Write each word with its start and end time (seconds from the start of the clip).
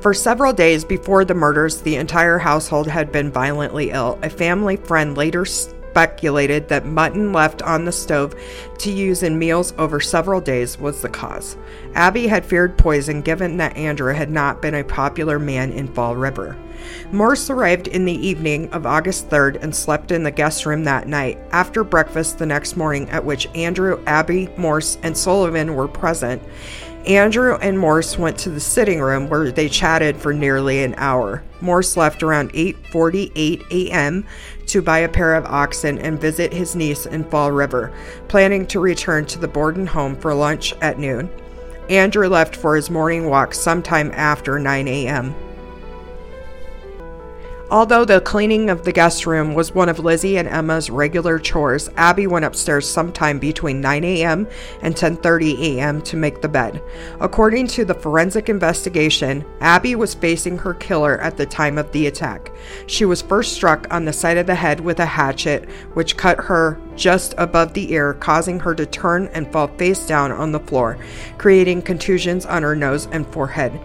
For 0.01 0.15
several 0.15 0.55
days 0.55 0.83
before 0.83 1.27
the 1.27 1.35
murders, 1.35 1.83
the 1.83 1.97
entire 1.97 2.39
household 2.39 2.87
had 2.87 3.13
been 3.13 3.31
violently 3.31 3.91
ill. 3.91 4.19
A 4.23 4.31
family 4.31 4.77
friend 4.77 5.15
later 5.15 5.45
speculated 5.45 6.69
that 6.69 6.87
mutton 6.87 7.35
left 7.35 7.61
on 7.61 7.85
the 7.85 7.93
stove 7.93 8.35
to 8.79 8.91
use 8.91 9.23
in 9.23 9.39
meals 9.39 9.75
over 9.77 10.01
several 10.01 10.41
days 10.41 10.79
was 10.79 11.03
the 11.03 11.11
cause. 11.11 11.59
Abby 11.95 12.29
had 12.29 12.47
feared 12.47 12.79
poison 12.79 13.21
given 13.21 13.59
that 13.59 13.77
Andrew 13.77 14.15
had 14.15 14.31
not 14.31 14.63
been 14.63 14.75
a 14.75 14.85
popular 14.85 15.39
man 15.39 15.71
in 15.71 15.87
Fall 15.87 16.17
River. 16.17 16.57
Morse 17.13 17.51
arrived 17.51 17.87
in 17.87 18.07
the 18.07 18.27
evening 18.27 18.73
of 18.73 18.87
August 18.87 19.29
3rd 19.29 19.63
and 19.63 19.77
slept 19.77 20.13
in 20.13 20.23
the 20.23 20.31
guest 20.31 20.65
room 20.65 20.85
that 20.85 21.09
night. 21.09 21.39
After 21.53 21.85
breakfast 21.85 22.39
the 22.39 22.47
next 22.47 22.75
morning, 22.75 23.11
at 23.11 23.25
which 23.25 23.49
Andrew, 23.55 24.03
Abby, 24.07 24.49
Morse, 24.57 24.97
and 25.03 25.15
Sullivan 25.15 25.75
were 25.75 25.89
present, 25.89 26.43
Andrew 27.07 27.57
and 27.57 27.79
Morse 27.79 28.19
went 28.19 28.39
to 28.41 28.51
the 28.51 28.61
sitting 28.61 29.01
room 29.01 29.31
where 29.31 29.51
they 29.51 29.71
chatted 29.71 30.19
for 30.19 30.35
nearly 30.35 30.85
an 30.85 30.95
hour. 30.99 31.43
Morse 31.63 31.97
left 31.97 32.23
around 32.23 32.53
8:48 32.53 33.71
a.m. 33.71 34.27
to 34.67 34.83
buy 34.83 34.99
a 34.99 35.09
pair 35.09 35.35
of 35.35 35.47
oxen 35.47 35.99
and 35.99 36.21
visit 36.21 36.53
his 36.53 36.77
niece 36.77 37.07
in 37.07 37.25
Fall 37.25 37.53
River, 37.53 37.91
planning 38.29 38.67
to 38.67 38.81
return 38.81 39.25
to 39.27 39.39
the 39.39 39.49
Borden 39.49 39.87
home 39.87 40.15
for 40.15 40.35
lunch 40.35 40.75
at 40.83 40.99
noon. 40.99 41.31
Andrew 41.89 42.29
left 42.29 42.55
for 42.55 42.77
his 42.77 42.91
morning 42.91 43.29
walk 43.29 43.55
sometime 43.55 44.13
after 44.15 44.59
9 44.59 44.87
a.m. 44.87 45.35
Although 47.71 48.05
the 48.05 48.21
cleaning 48.21 48.69
of 48.69 48.85
the 48.85 48.91
guest 48.91 49.27
room 49.27 49.55
was 49.55 49.73
one 49.73 49.89
of 49.89 50.01
Lizzie 50.01 50.39
and 50.39 50.49
Emma's 50.49 50.91
regular 50.91 51.39
chores, 51.39 51.89
Abby 51.97 52.27
went 52.27 52.45
upstairs 52.45 52.89
sometime 52.89 53.39
between 53.39 53.81
9 53.81 54.03
a.m. 54.03 54.49
and 54.83 54.97
10:30 54.97 55.77
a.m. 55.77 56.03
to 56.03 56.17
make 56.17 56.43
the 56.43 56.49
bed. 56.49 56.83
According 57.21 57.69
to 57.69 57.85
the 57.85 57.95
forensic 57.95 58.49
investigation, 58.49 59.45
Abby 59.61 59.95
was 59.95 60.15
facing 60.15 60.59
her 60.59 60.75
killer 60.75 61.21
at 61.21 61.37
the 61.37 61.47
time 61.47 61.79
of 61.79 61.93
the 61.93 62.09
attack. 62.09 62.51
She 62.89 63.05
was 63.05 63.23
first 63.23 63.53
struck 63.53 63.87
on 63.93 64.05
the 64.05 64.13
side 64.13 64.37
of 64.37 64.47
the 64.47 64.57
head 64.57 64.81
with 64.81 64.99
a 64.99 65.07
hatchet, 65.07 65.69
which 65.95 66.17
cut 66.17 66.39
her 66.39 66.77
just 66.97 67.35
above 67.39 67.73
the 67.73 67.93
ear, 67.93 68.15
causing 68.15 68.59
her 68.59 68.75
to 68.75 68.85
turn 68.85 69.29
and 69.33 69.51
fall 69.53 69.69
face 69.69 70.05
down 70.09 70.33
on 70.33 70.51
the 70.51 70.59
floor, 70.59 70.99
creating 71.39 71.83
contusions 71.83 72.45
on 72.45 72.65
her 72.65 72.75
nose 72.75 73.07
and 73.13 73.25
forehead. 73.29 73.79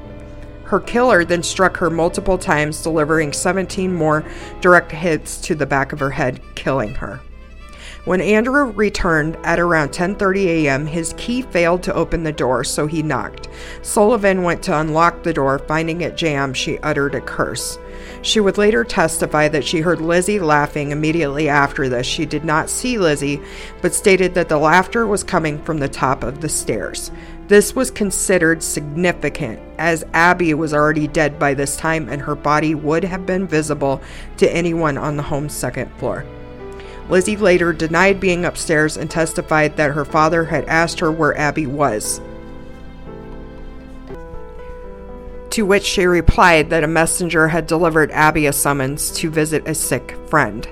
Her 0.65 0.79
killer 0.79 1.23
then 1.23 1.43
struck 1.43 1.77
her 1.77 1.89
multiple 1.89 2.37
times, 2.37 2.81
delivering 2.81 3.33
17 3.33 3.93
more 3.93 4.23
direct 4.61 4.91
hits 4.91 5.39
to 5.41 5.55
the 5.55 5.65
back 5.65 5.93
of 5.93 5.99
her 5.99 6.11
head, 6.11 6.41
killing 6.55 6.95
her. 6.95 7.19
When 8.05 8.21
Andrew 8.21 8.65
returned 8.65 9.35
at 9.43 9.59
around 9.59 9.89
10:30 9.89 10.45
a.m., 10.45 10.85
his 10.85 11.15
key 11.17 11.41
failed 11.41 11.81
to 11.83 11.93
open 11.95 12.23
the 12.23 12.31
door, 12.31 12.63
so 12.63 12.85
he 12.85 13.01
knocked. 13.01 13.49
Sullivan 13.81 14.43
went 14.43 14.61
to 14.63 14.79
unlock 14.79 15.23
the 15.23 15.33
door, 15.33 15.57
finding 15.57 16.01
it 16.01 16.15
jammed. 16.15 16.55
She 16.55 16.77
uttered 16.79 17.15
a 17.15 17.21
curse. 17.21 17.79
She 18.21 18.39
would 18.39 18.59
later 18.59 18.83
testify 18.83 19.47
that 19.47 19.65
she 19.65 19.81
heard 19.81 20.01
Lizzie 20.01 20.39
laughing 20.39 20.91
immediately 20.91 21.49
after 21.49 21.89
this. 21.89 22.05
She 22.05 22.27
did 22.27 22.45
not 22.45 22.69
see 22.69 22.99
Lizzie, 22.99 23.41
but 23.81 23.95
stated 23.95 24.35
that 24.35 24.49
the 24.49 24.59
laughter 24.59 25.07
was 25.07 25.23
coming 25.23 25.57
from 25.63 25.79
the 25.79 25.89
top 25.89 26.23
of 26.23 26.41
the 26.41 26.49
stairs. 26.49 27.09
This 27.47 27.75
was 27.75 27.91
considered 27.91 28.63
significant 28.63 29.59
as 29.77 30.03
Abby 30.13 30.55
was 30.55 30.73
already 30.73 31.07
dead 31.07 31.37
by 31.37 31.53
this 31.53 31.77
time 31.77 32.09
and 32.09 32.21
her 32.21 32.33
body 32.33 32.73
would 32.73 33.03
have 33.03 33.27
been 33.27 33.45
visible 33.45 34.01
to 34.37 34.51
anyone 34.51 34.97
on 34.97 35.15
the 35.15 35.23
home's 35.23 35.53
second 35.53 35.91
floor. 35.97 36.25
Lizzie 37.07 37.37
later 37.37 37.71
denied 37.71 38.19
being 38.19 38.45
upstairs 38.45 38.97
and 38.97 39.11
testified 39.11 39.77
that 39.77 39.91
her 39.91 40.05
father 40.05 40.45
had 40.45 40.65
asked 40.65 40.99
her 40.99 41.11
where 41.11 41.37
Abby 41.37 41.67
was. 41.67 42.19
To 45.51 45.67
which 45.67 45.83
she 45.83 46.07
replied 46.07 46.71
that 46.71 46.83
a 46.83 46.87
messenger 46.87 47.47
had 47.47 47.67
delivered 47.67 48.11
Abby 48.11 48.47
a 48.47 48.53
summons 48.53 49.11
to 49.11 49.29
visit 49.29 49.67
a 49.67 49.75
sick 49.75 50.17
friend. 50.27 50.67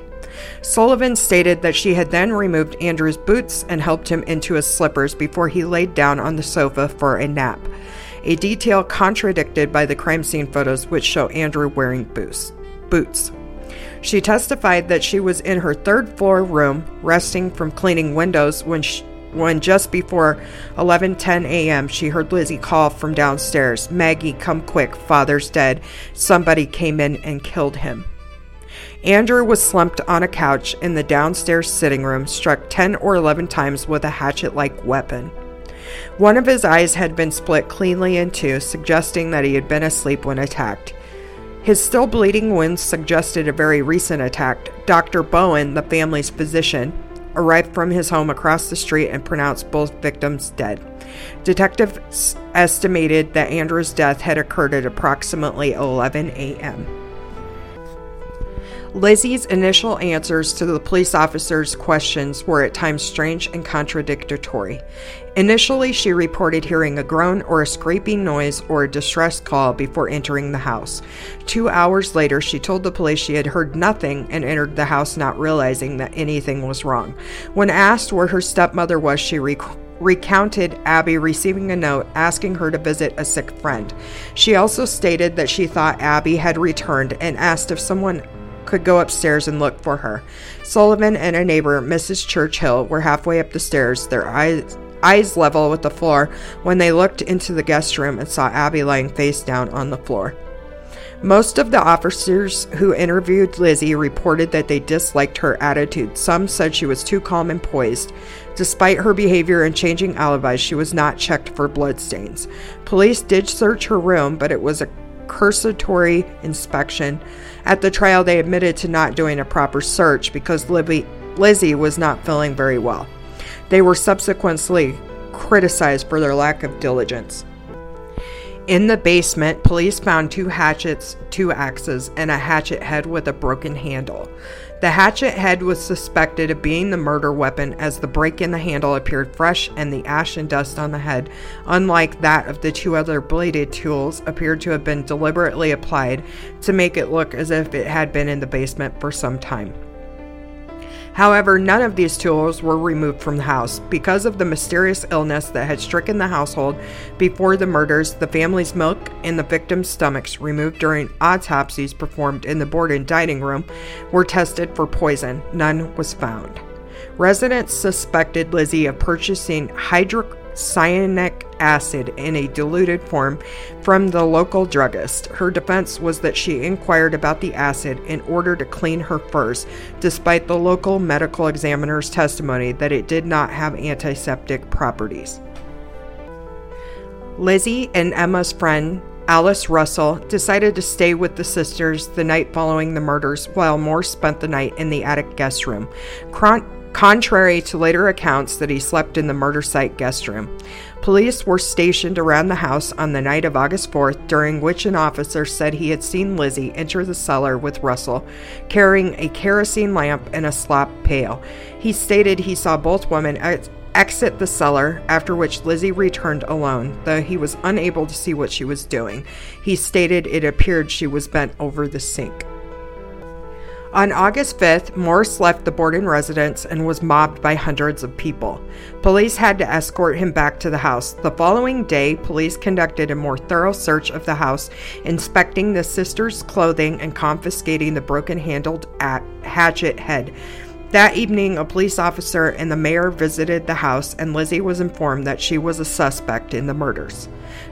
Sullivan 0.61 1.15
stated 1.15 1.61
that 1.61 1.75
she 1.75 1.93
had 1.93 2.11
then 2.11 2.31
removed 2.31 2.75
Andrew's 2.81 3.17
boots 3.17 3.65
and 3.69 3.81
helped 3.81 4.07
him 4.09 4.23
into 4.23 4.53
his 4.53 4.65
slippers 4.65 5.13
before 5.15 5.47
he 5.47 5.63
laid 5.63 5.93
down 5.93 6.19
on 6.19 6.35
the 6.35 6.43
sofa 6.43 6.89
for 6.89 7.17
a 7.17 7.27
nap, 7.27 7.59
a 8.23 8.35
detail 8.35 8.83
contradicted 8.83 9.71
by 9.71 9.85
the 9.85 9.95
crime 9.95 10.23
scene 10.23 10.47
photos 10.47 10.87
which 10.87 11.03
show 11.03 11.27
Andrew 11.29 11.67
wearing 11.67 12.03
boots. 12.03 12.53
boots. 12.89 13.31
She 14.01 14.19
testified 14.21 14.89
that 14.89 15.03
she 15.03 15.19
was 15.19 15.39
in 15.41 15.59
her 15.59 15.73
third 15.73 16.09
floor 16.17 16.43
room 16.43 16.83
resting 17.01 17.49
from 17.49 17.71
cleaning 17.71 18.15
windows 18.15 18.63
when 18.63 18.81
she, 18.81 19.03
when 19.31 19.61
just 19.61 19.91
before 19.91 20.37
11:10 20.77 21.45
a.m. 21.45 21.87
she 21.87 22.09
heard 22.09 22.31
Lizzie 22.31 22.57
call 22.57 22.89
from 22.89 23.13
downstairs, 23.13 23.89
"Maggie, 23.89 24.33
come 24.33 24.61
quick, 24.61 24.95
father's 24.95 25.49
dead. 25.49 25.81
Somebody 26.13 26.65
came 26.65 26.99
in 26.99 27.15
and 27.23 27.43
killed 27.43 27.77
him." 27.77 28.05
Andrew 29.03 29.43
was 29.43 29.61
slumped 29.61 29.99
on 30.07 30.23
a 30.23 30.29
couch 30.29 30.75
in 30.81 30.93
the 30.93 31.03
downstairs 31.03 31.71
sitting 31.71 32.05
room, 32.05 32.25
struck 32.25 32.69
10 32.69 32.95
or 32.95 33.15
11 33.15 33.47
times 33.47 33.85
with 33.85 34.05
a 34.05 34.09
hatchet 34.09 34.55
like 34.55 34.85
weapon. 34.85 35.29
One 36.17 36.37
of 36.37 36.45
his 36.45 36.63
eyes 36.63 36.95
had 36.95 37.13
been 37.13 37.31
split 37.31 37.67
cleanly 37.67 38.15
in 38.15 38.31
two, 38.31 38.61
suggesting 38.61 39.31
that 39.31 39.43
he 39.43 39.55
had 39.55 39.67
been 39.67 39.83
asleep 39.83 40.23
when 40.23 40.39
attacked. 40.39 40.93
His 41.63 41.83
still 41.83 42.07
bleeding 42.07 42.55
wounds 42.55 42.81
suggested 42.81 43.47
a 43.47 43.53
very 43.53 43.81
recent 43.81 44.21
attack. 44.21 44.85
Dr. 44.85 45.21
Bowen, 45.21 45.73
the 45.73 45.81
family's 45.81 46.29
physician, 46.29 46.93
arrived 47.35 47.73
from 47.73 47.89
his 47.89 48.09
home 48.09 48.29
across 48.29 48.69
the 48.69 48.75
street 48.75 49.09
and 49.09 49.25
pronounced 49.25 49.69
both 49.69 49.93
victims 50.01 50.51
dead. 50.51 50.81
Detectives 51.43 52.37
estimated 52.53 53.33
that 53.33 53.51
Andrew's 53.51 53.91
death 53.91 54.21
had 54.21 54.37
occurred 54.37 54.73
at 54.73 54.85
approximately 54.85 55.73
11 55.73 56.29
a.m. 56.31 56.85
Lizzie's 58.93 59.45
initial 59.47 59.97
answers 59.97 60.53
to 60.53 60.67
the 60.67 60.79
police 60.79 61.15
officer's 61.15 61.75
questions 61.75 62.45
were 62.45 62.61
at 62.61 62.75
times 62.75 63.01
strange 63.01 63.47
and 63.47 63.65
contradictory. 63.65 64.81
Initially, 65.35 65.91
she 65.91 66.13
reported 66.13 66.63
hearing 66.63 66.99
a 66.99 67.03
groan 67.03 67.41
or 67.43 67.63
a 67.63 67.67
scraping 67.67 68.23
noise 68.23 68.61
or 68.69 68.83
a 68.83 68.91
distress 68.91 69.39
call 69.39 69.73
before 69.73 70.09
entering 70.09 70.51
the 70.51 70.59
house. 70.59 71.01
Two 71.47 71.69
hours 71.69 72.13
later, 72.13 72.39
she 72.39 72.59
told 72.59 72.83
the 72.83 72.91
police 72.91 73.17
she 73.17 73.33
had 73.33 73.47
heard 73.47 73.75
nothing 73.75 74.27
and 74.29 74.45
entered 74.45 74.75
the 74.75 74.85
house 74.85 75.17
not 75.17 75.39
realizing 75.39 75.97
that 75.97 76.13
anything 76.13 76.67
was 76.67 76.85
wrong. 76.85 77.15
When 77.55 77.71
asked 77.71 78.13
where 78.13 78.27
her 78.27 78.41
stepmother 78.41 78.99
was, 78.99 79.19
she 79.19 79.39
rec- 79.39 79.77
recounted 79.99 80.79
Abby 80.85 81.17
receiving 81.17 81.71
a 81.71 81.75
note 81.75 82.05
asking 82.13 82.53
her 82.55 82.69
to 82.69 82.77
visit 82.77 83.15
a 83.17 83.25
sick 83.25 83.49
friend. 83.57 83.91
She 84.35 84.55
also 84.55 84.85
stated 84.85 85.35
that 85.37 85.49
she 85.49 85.65
thought 85.65 85.99
Abby 85.99 86.35
had 86.35 86.59
returned 86.59 87.17
and 87.19 87.37
asked 87.37 87.71
if 87.71 87.79
someone 87.79 88.21
could 88.65 88.83
go 88.83 88.99
upstairs 88.99 89.47
and 89.47 89.59
look 89.59 89.81
for 89.81 89.97
her. 89.97 90.23
Sullivan 90.63 91.15
and 91.15 91.35
a 91.35 91.45
neighbor, 91.45 91.81
Mrs. 91.81 92.27
Churchill, 92.27 92.85
were 92.85 93.01
halfway 93.01 93.39
up 93.39 93.51
the 93.51 93.59
stairs, 93.59 94.07
their 94.07 94.27
eyes 94.27 94.77
eyes 95.03 95.35
level 95.35 95.69
with 95.69 95.81
the 95.81 95.89
floor, 95.89 96.29
when 96.63 96.77
they 96.77 96.91
looked 96.91 97.21
into 97.21 97.53
the 97.53 97.61
guest 97.61 97.97
room 97.97 98.19
and 98.19 98.27
saw 98.27 98.47
Abby 98.47 98.83
lying 98.83 99.09
face 99.09 99.41
down 99.41 99.67
on 99.69 99.89
the 99.89 99.97
floor. 99.97 100.33
Most 101.21 101.57
of 101.57 101.71
the 101.71 101.81
officers 101.81 102.65
who 102.73 102.93
interviewed 102.93 103.57
Lizzie 103.57 103.95
reported 103.95 104.51
that 104.51 104.67
they 104.67 104.79
disliked 104.79 105.37
her 105.37 105.61
attitude. 105.63 106.17
Some 106.17 106.49
said 106.49 106.75
she 106.75 106.85
was 106.85 107.01
too 107.01 107.21
calm 107.21 107.49
and 107.49 107.63
poised. 107.63 108.11
Despite 108.55 108.97
her 108.97 109.13
behavior 109.13 109.63
and 109.63 109.73
changing 109.73 110.17
alibis, 110.17 110.59
she 110.59 110.75
was 110.75 110.93
not 110.93 111.17
checked 111.17 111.49
for 111.49 111.69
bloodstains. 111.69 112.49
Police 112.83 113.21
did 113.21 113.47
search 113.47 113.87
her 113.87 113.99
room, 113.99 114.35
but 114.35 114.51
it 114.51 114.61
was 114.61 114.81
a 114.81 114.89
cursory 115.27 116.25
inspection. 116.43 117.21
At 117.65 117.81
the 117.81 117.91
trial, 117.91 118.23
they 118.23 118.39
admitted 118.39 118.75
to 118.77 118.87
not 118.87 119.15
doing 119.15 119.39
a 119.39 119.45
proper 119.45 119.81
search 119.81 120.33
because 120.33 120.69
Libby, 120.69 121.05
Lizzie 121.37 121.75
was 121.75 121.97
not 121.97 122.23
feeling 122.25 122.55
very 122.55 122.77
well. 122.77 123.07
They 123.69 123.81
were 123.81 123.95
subsequently 123.95 124.97
criticized 125.31 126.07
for 126.07 126.19
their 126.19 126.35
lack 126.35 126.63
of 126.63 126.79
diligence. 126.79 127.45
In 128.67 128.87
the 128.87 128.97
basement, 128.97 129.63
police 129.63 129.99
found 129.99 130.31
two 130.31 130.47
hatchets, 130.47 131.17
two 131.31 131.51
axes, 131.51 132.11
and 132.15 132.31
a 132.31 132.37
hatchet 132.37 132.81
head 132.81 133.05
with 133.05 133.27
a 133.27 133.33
broken 133.33 133.75
handle. 133.75 134.29
The 134.83 134.91
hatchet 134.91 135.35
head 135.35 135.63
was 135.63 135.81
suspected 135.81 136.51
of 136.51 136.61
being 136.61 136.89
the 136.89 136.97
murder 136.97 137.31
weapon 137.31 137.73
as 137.75 137.99
the 137.99 138.05
break 138.05 138.41
in 138.41 138.51
the 138.51 138.57
handle 138.57 138.95
appeared 138.95 139.33
fresh 139.33 139.71
and 139.77 139.93
the 139.93 140.05
ash 140.05 140.35
and 140.35 140.49
dust 140.49 140.77
on 140.77 140.91
the 140.91 140.99
head, 140.99 141.29
unlike 141.67 142.19
that 142.19 142.49
of 142.49 142.59
the 142.59 142.69
two 142.69 142.97
other 142.97 143.21
bladed 143.21 143.71
tools, 143.71 144.21
appeared 144.25 144.59
to 144.59 144.71
have 144.71 144.83
been 144.83 145.05
deliberately 145.05 145.71
applied 145.71 146.21
to 146.63 146.73
make 146.73 146.97
it 146.97 147.11
look 147.11 147.33
as 147.33 147.49
if 147.49 147.73
it 147.73 147.87
had 147.87 148.11
been 148.11 148.27
in 148.27 148.41
the 148.41 148.45
basement 148.45 148.99
for 148.99 149.09
some 149.09 149.39
time. 149.39 149.73
However, 151.13 151.59
none 151.59 151.81
of 151.81 151.95
these 151.95 152.17
tools 152.17 152.63
were 152.63 152.77
removed 152.77 153.21
from 153.21 153.37
the 153.37 153.43
house. 153.43 153.79
Because 153.79 154.25
of 154.25 154.37
the 154.37 154.45
mysterious 154.45 155.05
illness 155.11 155.49
that 155.49 155.67
had 155.67 155.79
stricken 155.79 156.17
the 156.17 156.27
household 156.27 156.75
before 157.17 157.55
the 157.55 157.67
murders, 157.67 158.15
the 158.15 158.27
family's 158.27 158.73
milk 158.73 159.11
and 159.23 159.37
the 159.37 159.43
victims' 159.43 159.89
stomachs, 159.89 160.41
removed 160.41 160.79
during 160.79 161.09
autopsies 161.21 161.93
performed 161.93 162.45
in 162.45 162.57
the 162.57 162.65
Borden 162.65 163.05
dining 163.05 163.41
room, 163.41 163.63
were 164.11 164.25
tested 164.25 164.75
for 164.75 164.87
poison. 164.87 165.41
None 165.53 165.95
was 165.95 166.13
found. 166.13 166.59
Residents 167.17 167.73
suspected 167.73 168.53
Lizzie 168.53 168.87
of 168.87 168.97
purchasing 168.97 169.69
hydroc 169.69 170.35
cyanic 170.53 171.43
acid 171.59 172.13
in 172.17 172.35
a 172.35 172.47
diluted 172.47 173.01
form 173.01 173.39
from 173.81 174.09
the 174.09 174.23
local 174.23 174.65
druggist. 174.65 175.27
Her 175.27 175.51
defense 175.51 175.99
was 175.99 176.19
that 176.21 176.37
she 176.37 176.63
inquired 176.63 177.13
about 177.13 177.41
the 177.41 177.53
acid 177.53 177.99
in 178.05 178.21
order 178.21 178.55
to 178.55 178.65
clean 178.65 178.99
her 178.99 179.19
furs, 179.19 179.65
despite 179.99 180.47
the 180.47 180.57
local 180.57 180.99
medical 180.99 181.47
examiner's 181.47 182.09
testimony 182.09 182.71
that 182.73 182.91
it 182.91 183.07
did 183.07 183.25
not 183.25 183.49
have 183.49 183.75
antiseptic 183.75 184.69
properties. 184.69 185.39
Lizzie 187.37 187.89
and 187.93 188.13
Emma's 188.13 188.51
friend 188.51 189.01
Alice 189.27 189.69
Russell 189.69 190.15
decided 190.27 190.75
to 190.75 190.81
stay 190.81 191.13
with 191.13 191.37
the 191.37 191.43
sisters 191.43 192.07
the 192.09 192.23
night 192.23 192.53
following 192.53 192.93
the 192.93 192.99
murders 192.99 193.45
while 193.53 193.77
Moore 193.77 194.03
spent 194.03 194.41
the 194.41 194.47
night 194.47 194.77
in 194.77 194.89
the 194.89 195.03
attic 195.03 195.37
guest 195.37 195.65
room. 195.65 195.87
Cron- 196.31 196.82
contrary 196.93 197.61
to 197.61 197.77
later 197.77 198.07
accounts 198.07 198.57
that 198.57 198.69
he 198.69 198.79
slept 198.79 199.17
in 199.17 199.27
the 199.27 199.33
murder 199.33 199.61
site 199.61 199.97
guest 199.97 200.27
room. 200.27 200.57
Police 201.01 201.45
were 201.45 201.59
stationed 201.59 202.17
around 202.17 202.47
the 202.47 202.55
house 202.55 202.93
on 202.93 203.11
the 203.11 203.21
night 203.21 203.43
of 203.43 203.57
August 203.57 203.91
4th, 203.91 204.25
during 204.27 204.61
which 204.61 204.85
an 204.85 204.95
officer 204.95 205.43
said 205.43 205.73
he 205.73 205.89
had 205.89 206.03
seen 206.03 206.37
Lizzie 206.37 206.73
enter 206.75 207.03
the 207.03 207.13
cellar 207.13 207.57
with 207.57 207.83
Russell, 207.83 208.25
carrying 208.69 209.15
a 209.19 209.27
kerosene 209.29 209.93
lamp 209.93 210.29
and 210.31 210.45
a 210.45 210.51
slop 210.51 210.89
pail. 211.03 211.41
He 211.79 211.91
stated 211.91 212.39
he 212.39 212.55
saw 212.55 212.77
both 212.77 213.11
women 213.11 213.37
ex- 213.37 213.69
exit 213.95 214.39
the 214.39 214.47
cellar, 214.47 215.03
after 215.09 215.35
which 215.35 215.65
Lizzie 215.65 215.91
returned 215.91 216.43
alone, 216.43 216.97
though 217.03 217.21
he 217.21 217.37
was 217.37 217.57
unable 217.63 218.05
to 218.05 218.15
see 218.15 218.33
what 218.33 218.51
she 218.51 218.63
was 218.63 218.85
doing. 218.85 219.25
He 219.63 219.75
stated 219.75 220.27
it 220.27 220.43
appeared 220.43 220.89
she 220.89 221.07
was 221.07 221.27
bent 221.27 221.53
over 221.59 221.87
the 221.87 221.99
sink. 221.99 222.45
On 223.93 224.11
August 224.11 224.57
5th, 224.57 224.95
Morse 224.95 225.39
left 225.39 225.65
the 225.65 225.71
Borden 225.71 226.07
residence 226.07 226.65
and 226.65 226.83
was 226.83 227.03
mobbed 227.03 227.43
by 227.43 227.53
hundreds 227.53 228.01
of 228.01 228.17
people. 228.17 228.59
Police 229.03 229.37
had 229.37 229.59
to 229.59 229.69
escort 229.69 230.17
him 230.17 230.31
back 230.31 230.59
to 230.61 230.71
the 230.71 230.79
house. 230.79 231.13
The 231.13 231.29
following 231.29 231.83
day, 231.83 232.15
police 232.15 232.57
conducted 232.57 233.11
a 233.11 233.15
more 233.15 233.37
thorough 233.37 233.71
search 233.71 234.09
of 234.09 234.25
the 234.25 234.33
house, 234.33 234.71
inspecting 235.05 235.73
the 235.73 235.83
sisters' 235.83 236.41
clothing 236.41 236.99
and 237.01 237.13
confiscating 237.13 237.93
the 237.93 238.01
broken 238.01 238.39
handled 238.39 238.87
hatchet 239.43 239.99
head. 239.99 240.33
That 240.93 241.17
evening, 241.17 241.57
a 241.57 241.65
police 241.65 241.97
officer 241.97 242.49
and 242.49 242.71
the 242.71 242.75
mayor 242.75 243.09
visited 243.09 243.65
the 243.65 243.73
house, 243.73 244.13
and 244.19 244.31
Lizzie 244.31 244.61
was 244.61 244.79
informed 244.79 245.25
that 245.25 245.41
she 245.41 245.57
was 245.57 245.79
a 245.79 245.85
suspect 245.85 246.53
in 246.53 246.67
the 246.67 246.73
murders. 246.75 247.27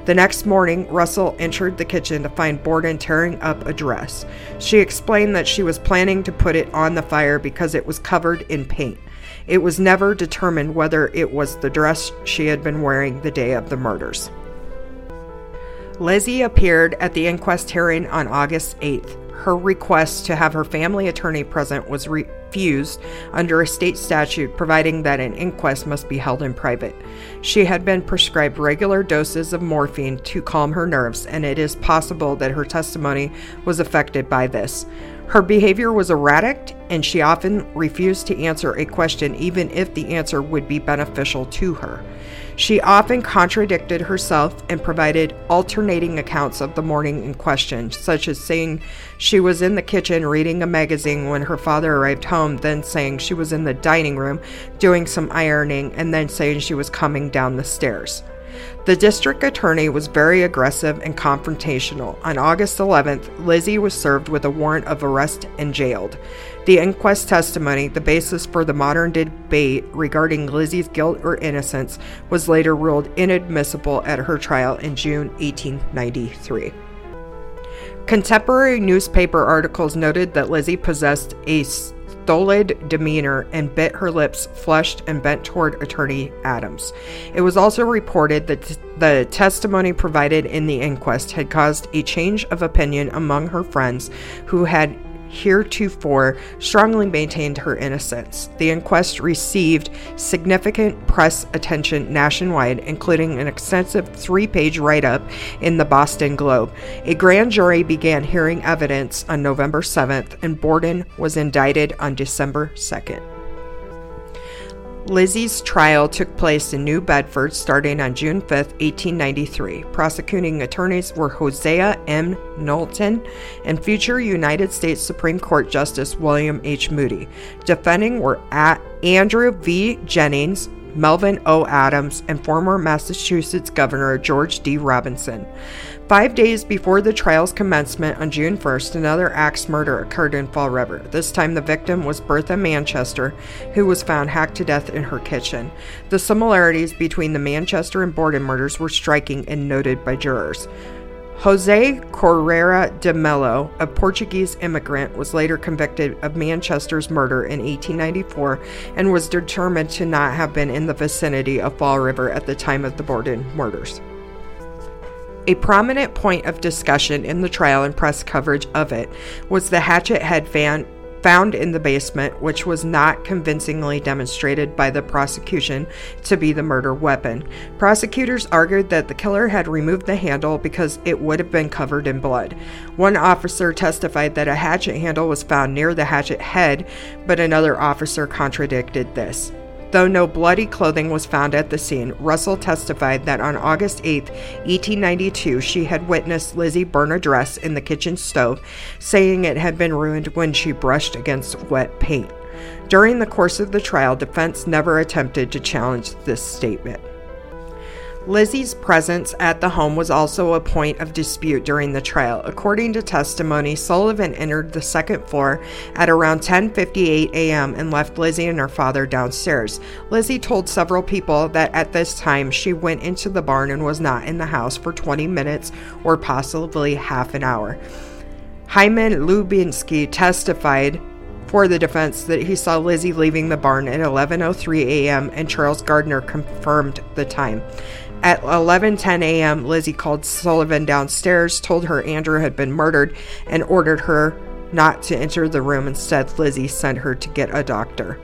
The 0.06 0.16
next 0.16 0.48
morning, 0.48 0.88
Russell 0.88 1.36
entered 1.38 1.78
the 1.78 1.86
kitchen 1.86 2.24
to 2.24 2.30
find 2.30 2.64
Borden 2.64 2.98
tearing 2.98 3.40
up 3.44 3.68
a 3.68 3.74
dress. 3.74 4.26
She 4.58 4.80
explained 4.80 5.36
that 5.36 5.48
she 5.48 5.62
was 5.62 5.78
planning 5.78 6.24
to 6.24 6.32
put 6.32 6.56
it 6.56 6.74
on 6.74 6.96
the 6.96 7.04
fire 7.04 7.38
because 7.38 7.76
it 7.76 7.86
was 7.86 8.00
covered 8.00 8.42
in 8.50 8.66
paint. 8.66 8.98
It 9.46 9.60
was 9.60 9.80
never 9.80 10.16
determined 10.16 10.74
whether 10.74 11.10
it 11.10 11.32
was 11.32 11.58
the 11.58 11.70
dress 11.70 12.12
she 12.24 12.48
had 12.48 12.64
been 12.64 12.82
wearing 12.82 13.22
the 13.22 13.30
day 13.30 13.52
of 13.52 13.70
the 13.70 13.78
murders. 13.78 14.32
Lizzie 16.00 16.42
appeared 16.42 16.96
at 16.96 17.14
the 17.14 17.28
inquest 17.28 17.70
hearing 17.70 18.08
on 18.08 18.28
August 18.28 18.80
8th. 18.80 19.16
Her 19.32 19.56
request 19.56 20.26
to 20.26 20.36
have 20.36 20.54
her 20.54 20.66
family 20.66 21.08
attorney 21.08 21.44
present 21.44 21.88
was 21.88 22.08
refused 22.52 23.00
under 23.32 23.62
a 23.62 23.68
state 23.68 23.98
statute 23.98 24.58
providing 24.58 25.04
that 25.04 25.22
an 25.22 25.34
inquest 25.36 25.88
must 25.88 26.10
be 26.10 26.18
held 26.18 26.44
in 26.44 26.54
private. 26.54 26.94
She 27.42 27.64
had 27.64 27.86
been 27.86 28.02
prescribed 28.02 28.58
regular 28.58 29.04
doses 29.04 29.54
of 29.54 29.62
morphine 29.62 30.20
to 30.26 30.42
calm 30.42 30.74
her 30.74 30.86
nerves, 30.86 31.26
and 31.28 31.46
it 31.46 31.58
is 31.58 31.78
possible 31.78 32.36
that 32.36 32.52
her 32.52 32.66
testimony 32.66 33.32
was 33.64 33.80
affected 33.80 34.30
by 34.30 34.48
this. 34.48 34.86
Her 35.28 35.42
behavior 35.42 35.94
was 35.94 36.10
erratic, 36.10 36.76
and 36.90 37.06
she 37.06 37.22
often 37.22 37.74
refused 37.74 38.28
to 38.28 38.44
answer 38.44 38.74
a 38.74 38.84
question 38.84 39.34
even 39.36 39.70
if 39.70 39.94
the 39.94 40.14
answer 40.14 40.42
would 40.42 40.68
be 40.68 40.78
beneficial 40.78 41.46
to 41.46 41.74
her. 41.76 42.04
She 42.56 42.82
often 42.82 43.22
contradicted 43.22 44.02
herself 44.02 44.64
and 44.70 44.84
provided 44.84 45.36
alternating 45.50 46.20
accounts 46.20 46.62
of 46.62 46.76
the 46.76 46.82
morning 46.82 47.24
in 47.24 47.34
question, 47.34 47.92
such 47.92 48.28
as 48.28 48.40
saying 48.40 48.82
she 49.18 49.40
was 49.40 49.62
in 49.62 49.76
the 49.76 49.82
kitchen 49.82 50.26
reading 50.26 50.62
a 50.62 50.68
magazine 50.68 51.30
when 51.30 51.42
her 51.44 51.58
father 51.58 51.96
arrived 51.96 52.26
home, 52.26 52.58
then 52.58 52.84
saying 52.84 53.18
she 53.20 53.34
was 53.34 53.54
in 53.54 53.64
the 53.64 53.74
dining 53.74 54.18
room 54.18 54.40
doing 54.80 55.06
some 55.06 55.32
ironing, 55.32 55.94
and 55.96 56.14
then 56.14 56.30
saying 56.30 56.60
she 56.60 56.74
was 56.74 56.90
coming 56.90 57.30
down 57.30 57.56
the 57.56 57.64
stairs. 57.64 58.24
The 58.86 58.96
district 58.96 59.44
attorney 59.44 59.90
was 59.90 60.08
very 60.08 60.44
aggressive 60.44 61.02
and 61.04 61.16
confrontational. 61.16 62.18
On 62.24 62.38
August 62.38 62.80
11th, 62.80 63.46
Lizzie 63.46 63.78
was 63.78 63.94
served 63.94 64.28
with 64.28 64.44
a 64.44 64.50
warrant 64.50 64.86
of 64.86 65.04
arrest 65.04 65.48
and 65.58 65.74
jailed. 65.74 66.18
The 66.66 66.78
inquest 66.78 67.28
testimony, 67.28 67.88
the 67.88 68.02
basis 68.02 68.46
for 68.46 68.64
the 68.64 68.74
modern 68.74 69.12
debate 69.12 69.84
regarding 69.94 70.46
Lizzie's 70.46 70.88
guilt 70.88 71.20
or 71.24 71.38
innocence, 71.38 71.98
was 72.30 72.48
later 72.48 72.76
ruled 72.76 73.10
inadmissible 73.18 74.04
at 74.06 74.20
her 74.20 74.38
trial 74.38 74.76
in 74.78 74.96
June 74.96 75.30
1893. 75.40 76.72
Contemporary 78.06 78.80
newspaper 78.80 79.44
articles 79.44 79.96
noted 79.96 80.36
that 80.36 80.52
Lizzie 80.52 80.78
possessed 80.78 81.34
a 81.48 81.64
stolid 81.64 82.88
demeanor 82.88 83.48
and 83.52 83.74
bit 83.74 83.96
her 83.96 84.12
lips, 84.12 84.48
flushed 84.54 85.02
and 85.08 85.24
bent 85.24 85.44
toward 85.44 85.82
Attorney 85.82 86.32
Adams. 86.44 86.94
It 87.34 87.42
was 87.42 87.58
also 87.58 87.84
reported 87.84 88.46
that 88.48 88.78
the 89.00 89.28
testimony 89.32 89.94
provided 89.94 90.46
in 90.46 90.68
the 90.68 90.80
inquest 90.80 91.32
had 91.32 91.50
caused 91.50 91.88
a 91.94 92.04
change 92.04 92.46
of 92.46 92.62
opinion 92.62 93.10
among 93.14 93.48
her 93.48 93.64
friends 93.64 94.12
who 94.46 94.66
had 94.66 94.96
heretofore 95.32 96.38
strongly 96.60 97.08
maintained 97.08 97.58
her 97.58 97.76
innocence. 97.78 98.50
The 98.58 98.70
inquest 98.70 99.20
received 99.20 99.90
significant 100.18 101.08
press 101.08 101.46
attention 101.54 102.12
nationwide, 102.12 102.80
including 102.80 103.40
an 103.40 103.48
extensive 103.48 104.10
three 104.10 104.48
page 104.48 104.78
write 104.78 105.06
up 105.06 105.22
in 105.62 105.78
the 105.78 105.86
Boston 105.86 106.36
Globe. 106.36 106.72
A 107.06 107.16
grand 107.16 107.52
jury 107.52 107.84
began 107.84 108.24
hearing 108.24 108.64
evidence 108.64 109.26
on 109.30 109.42
November 109.42 109.82
7th, 109.82 110.42
and 110.44 110.60
Borden 110.60 111.06
was 111.18 111.38
indicted 111.38 111.94
on 112.00 112.16
December 112.16 112.72
2nd. 112.76 113.31
Lizzie's 115.08 115.62
trial 115.62 116.08
took 116.08 116.36
place 116.38 116.74
in 116.74 116.84
New 116.84 117.02
Bedford 117.02 117.54
starting 117.54 118.00
on 118.00 118.14
June 118.14 118.40
5, 118.40 118.50
1893. 118.52 119.84
Prosecuting 119.92 120.62
attorneys 120.62 121.14
were 121.16 121.28
Hosea 121.28 122.00
M. 122.08 122.38
Knowlton 122.58 123.26
and 123.66 123.84
future 123.84 124.22
United 124.22 124.72
States 124.72 125.02
Supreme 125.02 125.40
Court 125.40 125.72
Justice 125.72 126.16
William 126.16 126.62
H. 126.64 126.92
Moody. 126.92 127.28
Defending 127.66 128.20
were 128.20 128.40
Andrew 129.04 129.52
V. 129.52 129.98
Jennings, 130.06 130.70
Melvin 130.96 131.42
O. 131.46 131.66
Adams, 131.68 132.24
and 132.28 132.44
former 132.44 132.78
Massachusetts 132.78 133.70
Governor 133.70 134.18
George 134.18 134.60
D. 134.62 134.78
Robinson. 134.78 135.46
Five 136.08 136.36
days 136.36 136.66
before 136.66 137.00
the 137.00 137.14
trial's 137.14 137.54
commencement 137.54 138.18
on 138.20 138.32
June 138.32 138.58
1st, 138.58 138.96
another 138.96 139.32
axe 139.32 139.70
murder 139.70 140.00
occurred 140.00 140.34
in 140.34 140.46
Fall 140.48 140.70
River. 140.70 141.00
This 141.12 141.32
time, 141.32 141.54
the 141.54 141.62
victim 141.62 142.04
was 142.04 142.20
Bertha 142.20 142.58
Manchester, 142.58 143.30
who 143.74 143.86
was 143.86 144.04
found 144.04 144.30
hacked 144.30 144.56
to 144.56 144.66
death 144.66 144.90
in 144.90 145.04
her 145.04 145.20
kitchen. 145.20 145.72
The 146.10 146.20
similarities 146.20 146.92
between 146.92 147.32
the 147.32 147.40
Manchester 147.40 148.04
and 148.04 148.14
Borden 148.14 148.44
murders 148.44 148.78
were 148.78 148.90
striking 148.90 149.48
and 149.48 149.70
noted 149.70 150.04
by 150.04 150.18
jurors. 150.18 150.68
Jose 151.42 152.00
Correia 152.12 152.92
de 153.00 153.12
Mello, 153.12 153.72
a 153.80 153.88
Portuguese 153.88 154.58
immigrant, 154.62 155.18
was 155.18 155.34
later 155.34 155.58
convicted 155.58 156.16
of 156.22 156.36
Manchester's 156.36 157.10
murder 157.10 157.46
in 157.46 157.60
1894 157.66 158.60
and 158.96 159.12
was 159.12 159.28
determined 159.28 159.90
to 159.90 160.06
not 160.06 160.36
have 160.36 160.54
been 160.54 160.70
in 160.70 160.86
the 160.86 160.94
vicinity 160.94 161.60
of 161.60 161.76
Fall 161.80 162.00
River 162.00 162.30
at 162.30 162.46
the 162.46 162.54
time 162.54 162.86
of 162.86 162.96
the 162.96 163.02
Borden 163.02 163.44
murders. 163.56 164.02
A 165.48 165.56
prominent 165.56 166.14
point 166.14 166.46
of 166.46 166.62
discussion 166.62 167.26
in 167.26 167.42
the 167.42 167.50
trial 167.50 167.86
and 167.86 167.98
press 167.98 168.22
coverage 168.22 168.68
of 168.76 168.92
it 168.92 169.10
was 169.50 169.72
the 169.72 169.80
hatchet 169.80 170.22
head 170.22 170.48
fan 170.48 170.86
found 171.22 171.56
in 171.56 171.72
the 171.72 171.80
basement, 171.80 172.42
which 172.42 172.66
was 172.66 172.84
not 172.84 173.24
convincingly 173.24 174.00
demonstrated 174.00 174.76
by 174.76 174.90
the 174.90 175.02
prosecution 175.02 175.88
to 176.24 176.38
be 176.38 176.54
the 176.54 176.64
murder 176.64 176.94
weapon. 176.94 177.48
Prosecutors 177.78 178.46
argued 178.48 178.90
that 178.90 179.08
the 179.08 179.14
killer 179.14 179.48
had 179.48 179.68
removed 179.68 180.06
the 180.06 180.16
handle 180.16 180.58
because 180.58 181.00
it 181.06 181.20
would 181.20 181.40
have 181.40 181.52
been 181.52 181.70
covered 181.70 182.08
in 182.08 182.20
blood. 182.20 182.54
One 182.96 183.18
officer 183.18 183.74
testified 183.74 184.36
that 184.36 184.48
a 184.48 184.56
hatchet 184.56 184.98
handle 184.98 185.28
was 185.28 185.44
found 185.44 185.74
near 185.74 185.94
the 185.94 186.06
hatchet 186.06 186.42
head, 186.42 186.88
but 187.28 187.40
another 187.40 187.80
officer 187.80 188.28
contradicted 188.28 189.14
this. 189.16 189.52
Though 189.92 190.08
no 190.08 190.26
bloody 190.26 190.66
clothing 190.66 191.10
was 191.10 191.26
found 191.26 191.54
at 191.54 191.70
the 191.70 191.78
scene, 191.78 192.14
Russell 192.20 192.56
testified 192.56 193.26
that 193.26 193.42
on 193.42 193.58
August 193.58 194.00
8, 194.06 194.30
1892, 194.30 195.60
she 195.60 195.84
had 195.84 196.08
witnessed 196.08 196.56
Lizzie 196.56 196.86
burn 196.86 197.12
a 197.12 197.20
dress 197.20 197.58
in 197.58 197.74
the 197.74 197.82
kitchen 197.82 198.16
stove, 198.16 198.62
saying 199.00 199.44
it 199.44 199.58
had 199.58 199.78
been 199.78 199.94
ruined 199.94 200.28
when 200.28 200.54
she 200.54 200.72
brushed 200.72 201.18
against 201.18 201.62
wet 201.64 202.00
paint. 202.00 202.32
During 202.88 203.20
the 203.20 203.26
course 203.26 203.60
of 203.60 203.72
the 203.72 203.82
trial, 203.82 204.16
defense 204.16 204.66
never 204.66 205.00
attempted 205.00 205.52
to 205.52 205.60
challenge 205.60 206.16
this 206.24 206.42
statement. 206.42 207.02
Lizzie's 208.28 208.76
presence 208.76 209.34
at 209.40 209.62
the 209.62 209.70
home 209.70 209.96
was 209.96 210.12
also 210.12 210.54
a 210.54 210.62
point 210.62 211.00
of 211.00 211.12
dispute 211.12 211.66
during 211.66 211.92
the 211.92 212.02
trial. 212.02 212.42
According 212.46 212.94
to 212.94 213.02
testimony, 213.02 213.76
Sullivan 213.76 214.36
entered 214.36 214.72
the 214.72 214.82
second 214.82 215.26
floor 215.26 215.60
at 215.96 216.08
around 216.08 216.42
10:58 216.42 217.34
a.m. 217.34 217.74
and 217.76 217.90
left 217.90 218.20
Lizzie 218.20 218.46
and 218.46 218.60
her 218.60 218.70
father 218.70 219.08
downstairs. 219.08 219.80
Lizzie 220.12 220.38
told 220.38 220.70
several 220.70 221.02
people 221.02 221.50
that 221.50 221.74
at 221.74 221.94
this 221.94 222.14
time 222.14 222.52
she 222.52 222.74
went 222.74 223.02
into 223.02 223.28
the 223.28 223.42
barn 223.42 223.72
and 223.72 223.84
was 223.84 224.00
not 224.00 224.28
in 224.28 224.38
the 224.38 224.46
house 224.46 224.78
for 224.78 224.94
20 224.94 225.26
minutes 225.26 225.72
or 226.04 226.16
possibly 226.16 226.94
half 226.94 227.34
an 227.34 227.44
hour. 227.44 227.76
Hyman 228.68 229.14
Lubinsky 229.26 230.08
testified 230.12 231.02
for 231.48 231.68
the 231.68 231.80
defense 231.80 232.24
that 232.24 232.44
he 232.44 232.56
saw 232.56 232.78
Lizzie 232.78 233.12
leaving 233.12 233.50
the 233.50 233.58
barn 233.58 233.88
at 233.88 234.00
11:03 234.00 234.84
a.m. 234.84 235.32
and 235.34 235.50
Charles 235.50 235.82
Gardner 235.82 236.22
confirmed 236.22 237.02
the 237.16 237.26
time. 237.26 237.62
At 238.24 238.42
11:10 238.42 239.24
a.m., 239.24 239.66
Lizzie 239.66 239.94
called 239.94 240.26
Sullivan 240.26 240.86
downstairs, 240.86 241.60
told 241.60 241.86
her 241.86 242.04
Andrew 242.04 242.40
had 242.40 242.56
been 242.56 242.72
murdered, 242.72 243.16
and 243.48 243.64
ordered 243.64 244.02
her 244.02 244.40
not 244.72 245.02
to 245.04 245.18
enter 245.18 245.50
the 245.50 245.62
room. 245.62 245.88
Instead, 245.88 246.38
Lizzie 246.38 246.68
sent 246.68 247.00
her 247.00 247.16
to 247.16 247.30
get 247.30 247.50
a 247.52 247.64
doctor. 247.64 248.20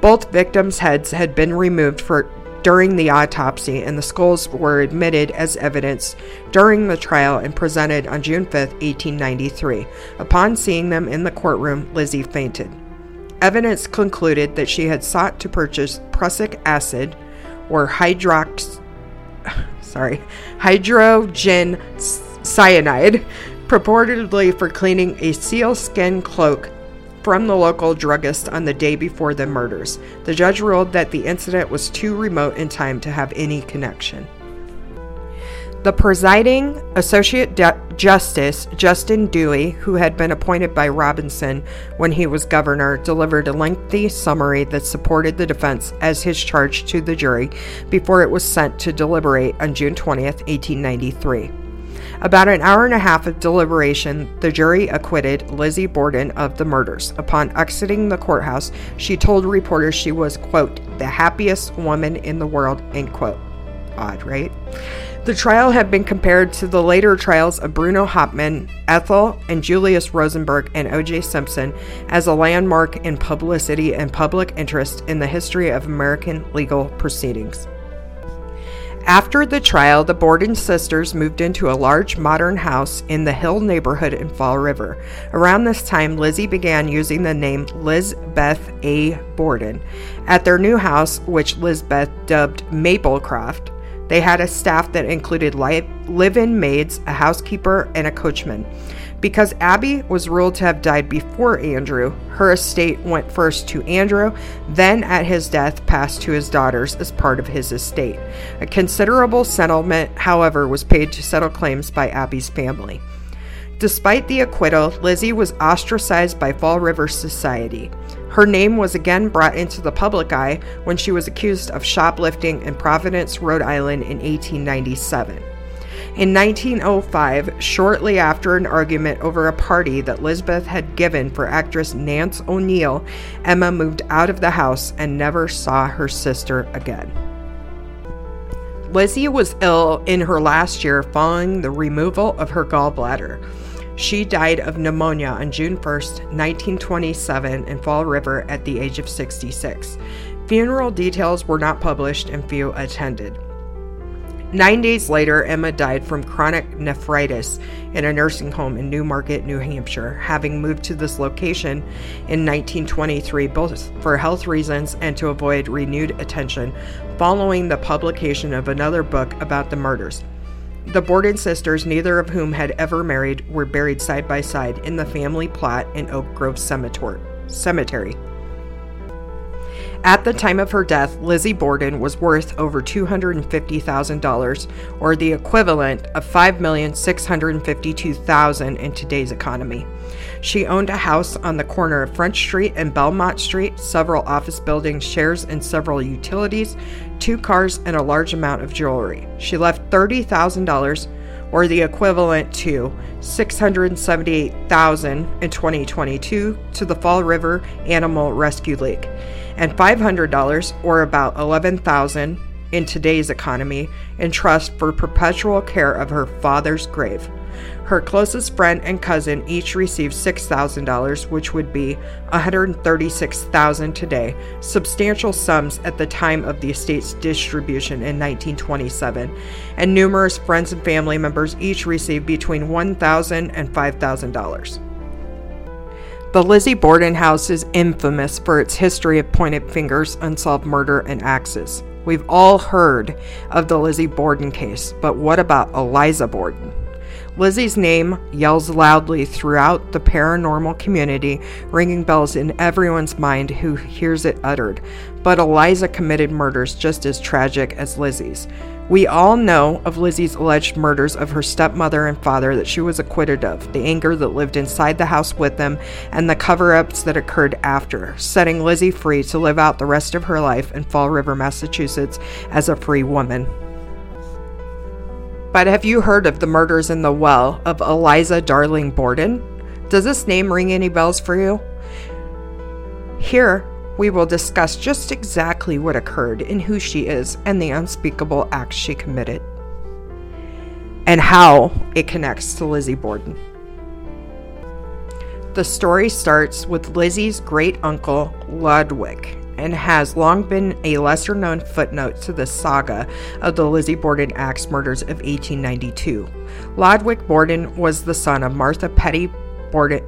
Both 0.00 0.32
victims' 0.32 0.78
heads 0.78 1.10
had 1.10 1.34
been 1.34 1.52
removed 1.52 2.00
for 2.00 2.30
during 2.62 2.96
the 2.96 3.10
autopsy, 3.10 3.82
and 3.82 3.96
the 3.96 4.02
skulls 4.02 4.48
were 4.48 4.80
admitted 4.80 5.30
as 5.32 5.56
evidence 5.58 6.16
during 6.50 6.88
the 6.88 6.96
trial 6.96 7.38
and 7.38 7.54
presented 7.54 8.06
on 8.06 8.22
June 8.22 8.44
5, 8.44 8.54
1893. 8.54 9.86
Upon 10.18 10.56
seeing 10.56 10.90
them 10.90 11.08
in 11.08 11.24
the 11.24 11.30
courtroom, 11.30 11.88
Lizzie 11.94 12.22
fainted. 12.22 12.70
Evidence 13.40 13.86
concluded 13.86 14.56
that 14.56 14.68
she 14.68 14.86
had 14.86 15.02
sought 15.04 15.38
to 15.40 15.48
purchase 15.48 16.00
prussic 16.12 16.60
acid 16.66 17.16
or 17.70 17.86
hydrox 17.86 18.80
sorry, 19.80 20.20
hydrogen 20.58 21.80
cyanide, 22.42 23.24
purportedly 23.66 24.56
for 24.58 24.68
cleaning 24.68 25.16
a 25.20 25.32
sealskin 25.32 26.22
cloak 26.22 26.70
from 27.22 27.46
the 27.46 27.56
local 27.56 27.94
druggist 27.94 28.48
on 28.48 28.64
the 28.64 28.74
day 28.74 28.96
before 28.96 29.34
the 29.34 29.46
murders. 29.46 29.98
The 30.24 30.34
judge 30.34 30.60
ruled 30.60 30.92
that 30.92 31.10
the 31.10 31.24
incident 31.24 31.68
was 31.68 31.90
too 31.90 32.16
remote 32.16 32.56
in 32.56 32.68
time 32.68 33.00
to 33.00 33.10
have 33.10 33.32
any 33.36 33.62
connection. 33.62 34.26
The 35.82 35.94
presiding 35.94 36.76
Associate 36.96 37.56
De- 37.56 37.80
Justice, 37.96 38.68
Justin 38.76 39.28
Dewey, 39.28 39.70
who 39.70 39.94
had 39.94 40.14
been 40.14 40.30
appointed 40.30 40.74
by 40.74 40.88
Robinson 40.88 41.64
when 41.96 42.12
he 42.12 42.26
was 42.26 42.44
governor, 42.44 42.98
delivered 42.98 43.48
a 43.48 43.52
lengthy 43.54 44.10
summary 44.10 44.64
that 44.64 44.84
supported 44.84 45.38
the 45.38 45.46
defense 45.46 45.94
as 46.02 46.22
his 46.22 46.38
charge 46.42 46.84
to 46.84 47.00
the 47.00 47.16
jury 47.16 47.48
before 47.88 48.22
it 48.22 48.30
was 48.30 48.44
sent 48.44 48.78
to 48.80 48.92
deliberate 48.92 49.54
on 49.58 49.72
June 49.72 49.94
20th, 49.94 50.46
1893. 50.46 51.50
About 52.20 52.48
an 52.48 52.60
hour 52.60 52.84
and 52.84 52.92
a 52.92 52.98
half 52.98 53.26
of 53.26 53.40
deliberation, 53.40 54.28
the 54.40 54.52
jury 54.52 54.88
acquitted 54.88 55.50
Lizzie 55.50 55.86
Borden 55.86 56.30
of 56.32 56.58
the 56.58 56.64
murders. 56.66 57.14
Upon 57.16 57.56
exiting 57.56 58.10
the 58.10 58.18
courthouse, 58.18 58.70
she 58.98 59.16
told 59.16 59.46
reporters 59.46 59.94
she 59.94 60.12
was, 60.12 60.36
quote, 60.36 60.78
the 60.98 61.06
happiest 61.06 61.74
woman 61.76 62.16
in 62.16 62.38
the 62.38 62.46
world, 62.46 62.82
end 62.92 63.14
quote. 63.14 63.38
Odd, 63.96 64.22
right? 64.24 64.52
The 65.30 65.36
trial 65.36 65.70
had 65.70 65.92
been 65.92 66.02
compared 66.02 66.52
to 66.54 66.66
the 66.66 66.82
later 66.82 67.14
trials 67.14 67.60
of 67.60 67.72
Bruno 67.72 68.04
Hauptmann, 68.04 68.68
Ethel 68.88 69.38
and 69.48 69.62
Julius 69.62 70.12
Rosenberg, 70.12 70.72
and 70.74 70.88
O.J. 70.88 71.20
Simpson 71.20 71.72
as 72.08 72.26
a 72.26 72.34
landmark 72.34 72.96
in 73.06 73.16
publicity 73.16 73.94
and 73.94 74.12
public 74.12 74.52
interest 74.56 75.04
in 75.06 75.20
the 75.20 75.28
history 75.28 75.68
of 75.68 75.86
American 75.86 76.44
legal 76.52 76.86
proceedings. 76.98 77.68
After 79.06 79.46
the 79.46 79.60
trial, 79.60 80.02
the 80.02 80.14
Borden 80.14 80.56
sisters 80.56 81.14
moved 81.14 81.40
into 81.40 81.70
a 81.70 81.78
large 81.78 82.16
modern 82.16 82.56
house 82.56 83.04
in 83.06 83.22
the 83.22 83.32
Hill 83.32 83.60
neighborhood 83.60 84.14
in 84.14 84.28
Fall 84.28 84.58
River. 84.58 85.00
Around 85.32 85.62
this 85.62 85.86
time, 85.86 86.16
Lizzie 86.16 86.48
began 86.48 86.88
using 86.88 87.22
the 87.22 87.32
name 87.32 87.66
Lizbeth 87.76 88.72
A. 88.82 89.14
Borden. 89.36 89.80
At 90.26 90.44
their 90.44 90.58
new 90.58 90.76
house, 90.76 91.20
which 91.20 91.56
Lizbeth 91.56 92.10
dubbed 92.26 92.64
Maplecroft, 92.72 93.69
they 94.10 94.20
had 94.20 94.40
a 94.40 94.48
staff 94.48 94.90
that 94.92 95.06
included 95.06 95.54
live 95.54 96.36
in 96.36 96.58
maids, 96.58 97.00
a 97.06 97.12
housekeeper, 97.12 97.90
and 97.94 98.08
a 98.08 98.10
coachman. 98.10 98.66
Because 99.20 99.54
Abby 99.60 100.02
was 100.08 100.28
ruled 100.28 100.56
to 100.56 100.64
have 100.64 100.82
died 100.82 101.08
before 101.08 101.60
Andrew, 101.60 102.10
her 102.30 102.52
estate 102.52 102.98
went 103.00 103.30
first 103.30 103.68
to 103.68 103.82
Andrew, 103.82 104.34
then 104.70 105.04
at 105.04 105.26
his 105.26 105.48
death 105.48 105.86
passed 105.86 106.22
to 106.22 106.32
his 106.32 106.48
daughters 106.48 106.96
as 106.96 107.12
part 107.12 107.38
of 107.38 107.46
his 107.46 107.70
estate. 107.70 108.18
A 108.60 108.66
considerable 108.66 109.44
settlement, 109.44 110.10
however, 110.18 110.66
was 110.66 110.82
paid 110.82 111.12
to 111.12 111.22
settle 111.22 111.48
claims 111.48 111.90
by 111.90 112.08
Abby's 112.08 112.48
family. 112.48 113.00
Despite 113.80 114.28
the 114.28 114.42
acquittal, 114.42 114.90
Lizzie 115.00 115.32
was 115.32 115.54
ostracized 115.54 116.38
by 116.38 116.52
Fall 116.52 116.78
River 116.78 117.08
society. 117.08 117.90
Her 118.28 118.44
name 118.44 118.76
was 118.76 118.94
again 118.94 119.28
brought 119.28 119.56
into 119.56 119.80
the 119.80 119.90
public 119.90 120.34
eye 120.34 120.60
when 120.84 120.98
she 120.98 121.12
was 121.12 121.26
accused 121.26 121.70
of 121.70 121.82
shoplifting 121.82 122.60
in 122.60 122.74
Providence, 122.74 123.40
Rhode 123.40 123.62
Island 123.62 124.02
in 124.02 124.18
1897. 124.18 125.42
In 126.16 126.34
1905, 126.34 127.54
shortly 127.58 128.18
after 128.18 128.54
an 128.54 128.66
argument 128.66 129.18
over 129.22 129.48
a 129.48 129.52
party 129.54 130.02
that 130.02 130.22
Lizbeth 130.22 130.66
had 130.66 130.94
given 130.94 131.30
for 131.30 131.48
actress 131.48 131.94
Nance 131.94 132.42
O'Neill, 132.48 133.02
Emma 133.46 133.72
moved 133.72 134.02
out 134.10 134.28
of 134.28 134.42
the 134.42 134.50
house 134.50 134.92
and 134.98 135.16
never 135.16 135.48
saw 135.48 135.88
her 135.88 136.06
sister 136.06 136.68
again. 136.74 137.10
Lizzie 138.92 139.28
was 139.28 139.56
ill 139.62 140.02
in 140.04 140.20
her 140.20 140.38
last 140.38 140.84
year 140.84 141.02
following 141.02 141.62
the 141.62 141.70
removal 141.70 142.38
of 142.38 142.50
her 142.50 142.66
gallbladder. 142.66 143.42
She 144.00 144.24
died 144.24 144.60
of 144.60 144.78
pneumonia 144.78 145.28
on 145.28 145.52
June 145.52 145.76
1, 145.76 145.82
1927, 145.82 147.64
in 147.64 147.82
Fall 147.82 148.06
River 148.06 148.46
at 148.48 148.64
the 148.64 148.78
age 148.78 148.98
of 148.98 149.06
66. 149.06 149.98
Funeral 150.46 150.90
details 150.90 151.46
were 151.46 151.58
not 151.58 151.82
published 151.82 152.30
and 152.30 152.42
few 152.48 152.72
attended. 152.72 153.38
Nine 154.54 154.80
days 154.80 155.10
later, 155.10 155.44
Emma 155.44 155.70
died 155.70 156.02
from 156.02 156.24
chronic 156.24 156.78
nephritis 156.78 157.60
in 157.92 158.06
a 158.06 158.12
nursing 158.12 158.50
home 158.50 158.78
in 158.78 158.88
Newmarket, 158.88 159.44
New 159.44 159.58
Hampshire, 159.58 160.14
having 160.14 160.62
moved 160.62 160.82
to 160.84 160.94
this 160.94 161.18
location 161.18 161.82
in 162.26 162.46
1923 162.46 163.48
both 163.48 164.02
for 164.02 164.16
health 164.16 164.46
reasons 164.46 164.96
and 165.02 165.14
to 165.18 165.28
avoid 165.28 165.68
renewed 165.68 166.18
attention 166.18 166.72
following 167.18 167.68
the 167.68 167.76
publication 167.76 168.54
of 168.54 168.68
another 168.68 169.02
book 169.02 169.34
about 169.42 169.68
the 169.68 169.76
murders. 169.76 170.24
The 170.92 171.00
Borden 171.00 171.36
sisters, 171.36 171.86
neither 171.86 172.18
of 172.18 172.30
whom 172.30 172.52
had 172.52 172.72
ever 172.72 173.04
married, 173.04 173.48
were 173.48 173.64
buried 173.64 174.02
side 174.02 174.26
by 174.26 174.40
side 174.40 174.78
in 174.78 174.96
the 174.96 175.04
family 175.04 175.46
plot 175.46 175.86
in 175.94 176.10
Oak 176.10 176.34
Grove 176.34 176.58
Cemetery. 176.58 178.16
At 180.02 180.24
the 180.24 180.32
time 180.32 180.58
of 180.58 180.72
her 180.72 180.82
death, 180.82 181.16
Lizzie 181.18 181.52
Borden 181.52 182.00
was 182.00 182.20
worth 182.20 182.58
over 182.58 182.82
$250,000, 182.82 184.68
or 184.98 185.14
the 185.14 185.32
equivalent 185.32 186.06
of 186.08 186.24
5,652,000 186.24 188.78
in 188.78 188.92
today's 188.92 189.30
economy. 189.30 189.86
She 190.40 190.66
owned 190.66 190.90
a 190.90 190.96
house 190.96 191.36
on 191.36 191.56
the 191.56 191.62
corner 191.64 192.02
of 192.02 192.16
French 192.16 192.36
Street 192.36 192.72
and 192.74 192.92
Belmont 192.92 193.38
Street, 193.38 193.78
several 193.78 194.24
office 194.24 194.58
buildings, 194.58 195.04
shares 195.04 195.44
in 195.44 195.60
several 195.60 196.02
utilities, 196.02 196.76
two 197.20 197.38
cars, 197.38 197.78
and 197.84 197.96
a 197.96 198.02
large 198.02 198.34
amount 198.34 198.62
of 198.62 198.72
jewelry. 198.72 199.26
She 199.38 199.56
left 199.56 199.90
$30,000 199.90 201.08
or 201.52 201.66
the 201.66 201.82
equivalent 201.82 202.54
to 202.54 202.96
678,000 203.20 205.42
in 205.42 205.50
2022 205.50 206.58
to 206.72 206.84
the 206.84 206.94
Fall 206.94 207.24
River 207.24 207.62
Animal 207.86 208.32
Rescue 208.32 208.76
League 208.76 209.08
and 209.56 209.76
$500 209.76 210.84
or 210.84 211.02
about 211.02 211.36
11,000 211.36 212.38
in 212.72 212.86
today's 212.86 213.30
economy 213.30 213.88
in 214.18 214.30
trust 214.30 214.72
for 214.78 214.92
perpetual 214.92 215.60
care 215.60 215.92
of 215.92 216.10
her 216.10 216.26
father's 216.40 216.86
grave. 216.86 217.28
Her 217.84 218.00
closest 218.00 218.56
friend 218.56 218.80
and 218.84 219.02
cousin 219.02 219.42
each 219.48 219.74
received 219.74 220.14
$6,000, 220.14 221.30
which 221.30 221.52
would 221.52 221.72
be 221.72 221.96
$136,000 222.32 223.94
today, 223.94 224.34
substantial 224.60 225.32
sums 225.32 225.78
at 225.80 225.98
the 225.98 226.06
time 226.06 226.44
of 226.44 226.60
the 226.60 226.70
estate's 226.70 227.14
distribution 227.14 228.02
in 228.02 228.18
1927, 228.18 229.34
and 229.76 229.94
numerous 229.94 230.38
friends 230.38 230.72
and 230.72 230.84
family 230.84 231.18
members 231.18 231.56
each 231.58 231.86
received 231.86 232.26
between 232.26 232.68
$1,000 232.68 233.50
and 233.54 233.68
$5,000. 233.74 234.80
The 236.32 236.44
Lizzie 236.44 236.74
Borden 236.74 237.16
house 237.16 237.50
is 237.50 237.66
infamous 237.72 238.38
for 238.38 238.60
its 238.60 238.76
history 238.76 239.18
of 239.18 239.32
pointed 239.32 239.68
fingers, 239.68 240.16
unsolved 240.20 240.64
murder, 240.64 241.00
and 241.00 241.20
axes. 241.24 241.82
We've 242.04 242.24
all 242.28 242.56
heard 242.56 243.16
of 243.50 243.66
the 243.66 243.78
Lizzie 243.78 244.06
Borden 244.06 244.52
case, 244.52 244.94
but 245.02 245.16
what 245.16 245.40
about 245.40 245.74
Eliza 245.74 246.28
Borden? 246.28 246.72
Lizzie's 247.40 247.78
name 247.78 248.18
yells 248.34 248.68
loudly 248.68 249.24
throughout 249.24 249.92
the 249.92 249.98
paranormal 249.98 250.78
community, 250.78 251.40
ringing 251.70 252.04
bells 252.04 252.36
in 252.36 252.52
everyone's 252.60 253.18
mind 253.18 253.48
who 253.48 253.76
hears 253.76 254.26
it 254.26 254.38
uttered. 254.44 254.82
But 255.22 255.38
Eliza 255.38 255.88
committed 255.88 256.30
murders 256.30 256.74
just 256.74 257.06
as 257.06 257.18
tragic 257.18 257.72
as 257.78 257.96
Lizzie's. 257.96 258.46
We 258.90 259.06
all 259.06 259.38
know 259.38 259.80
of 259.86 259.96
Lizzie's 259.96 260.34
alleged 260.34 260.76
murders 260.76 261.16
of 261.16 261.30
her 261.30 261.42
stepmother 261.42 262.08
and 262.08 262.22
father 262.22 262.54
that 262.56 262.66
she 262.66 262.82
was 262.82 262.98
acquitted 262.98 263.42
of, 263.42 263.72
the 263.72 263.86
anger 263.86 264.14
that 264.16 264.28
lived 264.28 264.58
inside 264.58 264.98
the 264.98 265.06
house 265.06 265.32
with 265.34 265.56
them, 265.56 265.78
and 266.12 266.28
the 266.28 266.36
cover 266.36 266.74
ups 266.74 267.04
that 267.04 267.16
occurred 267.16 267.58
after, 267.62 268.14
setting 268.18 268.62
Lizzie 268.62 268.90
free 268.90 269.22
to 269.22 269.38
live 269.38 269.58
out 269.58 269.78
the 269.78 269.86
rest 269.86 270.14
of 270.14 270.24
her 270.24 270.42
life 270.42 270.72
in 270.72 270.84
Fall 270.84 271.08
River, 271.08 271.34
Massachusetts 271.34 272.18
as 272.50 272.68
a 272.68 272.76
free 272.76 273.02
woman. 273.02 273.46
But 275.52 275.66
have 275.66 275.84
you 275.84 276.00
heard 276.00 276.26
of 276.26 276.38
the 276.38 276.46
murders 276.46 276.90
in 276.90 277.02
the 277.02 277.12
well 277.12 277.60
of 277.64 277.80
Eliza 277.80 278.40
Darling 278.40 278.92
Borden? 278.92 279.42
Does 279.88 280.04
this 280.04 280.28
name 280.28 280.52
ring 280.52 280.72
any 280.72 280.88
bells 280.88 281.18
for 281.18 281.34
you? 281.34 281.60
Here, 283.18 283.66
we 283.98 284.10
will 284.10 284.26
discuss 284.26 284.76
just 284.76 285.10
exactly 285.10 285.78
what 285.78 285.96
occurred 285.96 286.42
and 286.42 286.62
who 286.62 286.78
she 286.78 287.06
is 287.06 287.36
and 287.44 287.60
the 287.60 287.70
unspeakable 287.70 288.48
acts 288.52 288.76
she 288.76 288.94
committed, 288.94 289.42
and 291.06 291.20
how 291.20 291.72
it 291.96 292.06
connects 292.06 292.54
to 292.54 292.64
Lizzie 292.64 292.94
Borden. 292.94 293.36
The 295.54 295.64
story 295.64 296.08
starts 296.08 296.64
with 296.64 296.96
Lizzie's 296.96 297.40
great 297.40 297.76
uncle, 297.82 298.32
Ludwig, 298.48 299.36
and 299.60 299.74
has 299.74 300.16
long 300.16 300.42
been 300.42 300.76
a 300.84 300.98
lesser 300.98 301.34
known 301.34 301.60
footnote 301.60 302.20
to 302.22 302.32
the 302.32 302.46
saga 302.46 303.06
of 303.42 303.56
the 303.56 303.68
Lizzie 303.68 303.94
Borden 303.94 304.32
axe 304.32 304.70
murders 304.70 305.02
of 305.02 305.20
1892. 305.20 306.28
Ludwig 306.76 307.26
Borden 307.26 307.76
was 307.76 308.04
the 308.04 308.14
son 308.14 308.42
of 308.42 308.56
Martha 308.56 308.88
Petty 308.88 309.30
Borden, 309.70 310.04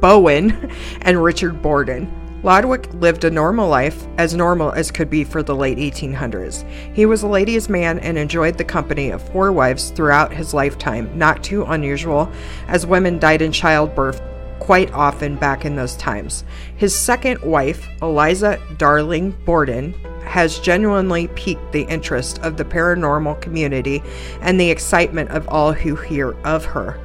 Bowen 0.00 0.70
and 1.02 1.22
Richard 1.22 1.62
Borden. 1.62 2.12
Ludwig 2.42 2.92
lived 2.94 3.24
a 3.24 3.30
normal 3.30 3.68
life, 3.68 4.06
as 4.18 4.34
normal 4.34 4.70
as 4.72 4.90
could 4.90 5.10
be 5.10 5.24
for 5.24 5.42
the 5.42 5.54
late 5.54 5.78
1800s. 5.78 6.64
He 6.94 7.06
was 7.06 7.22
a 7.22 7.26
ladies' 7.26 7.68
man 7.68 7.98
and 8.00 8.18
enjoyed 8.18 8.58
the 8.58 8.64
company 8.64 9.10
of 9.10 9.26
four 9.30 9.52
wives 9.52 9.90
throughout 9.90 10.32
his 10.32 10.52
lifetime, 10.52 11.16
not 11.16 11.42
too 11.42 11.64
unusual, 11.64 12.30
as 12.68 12.86
women 12.86 13.18
died 13.18 13.42
in 13.42 13.52
childbirth 13.52 14.20
quite 14.58 14.92
often 14.92 15.36
back 15.36 15.64
in 15.64 15.76
those 15.76 15.96
times. 15.96 16.44
His 16.76 16.94
second 16.94 17.40
wife, 17.42 17.88
Eliza 18.02 18.60
Darling 18.78 19.30
Borden, 19.44 19.94
has 20.24 20.58
genuinely 20.58 21.28
piqued 21.28 21.72
the 21.72 21.82
interest 21.82 22.38
of 22.40 22.56
the 22.56 22.64
paranormal 22.64 23.40
community 23.40 24.02
and 24.40 24.60
the 24.60 24.70
excitement 24.70 25.30
of 25.30 25.48
all 25.48 25.72
who 25.72 25.94
hear 25.94 26.32
of 26.44 26.64
her. 26.64 26.98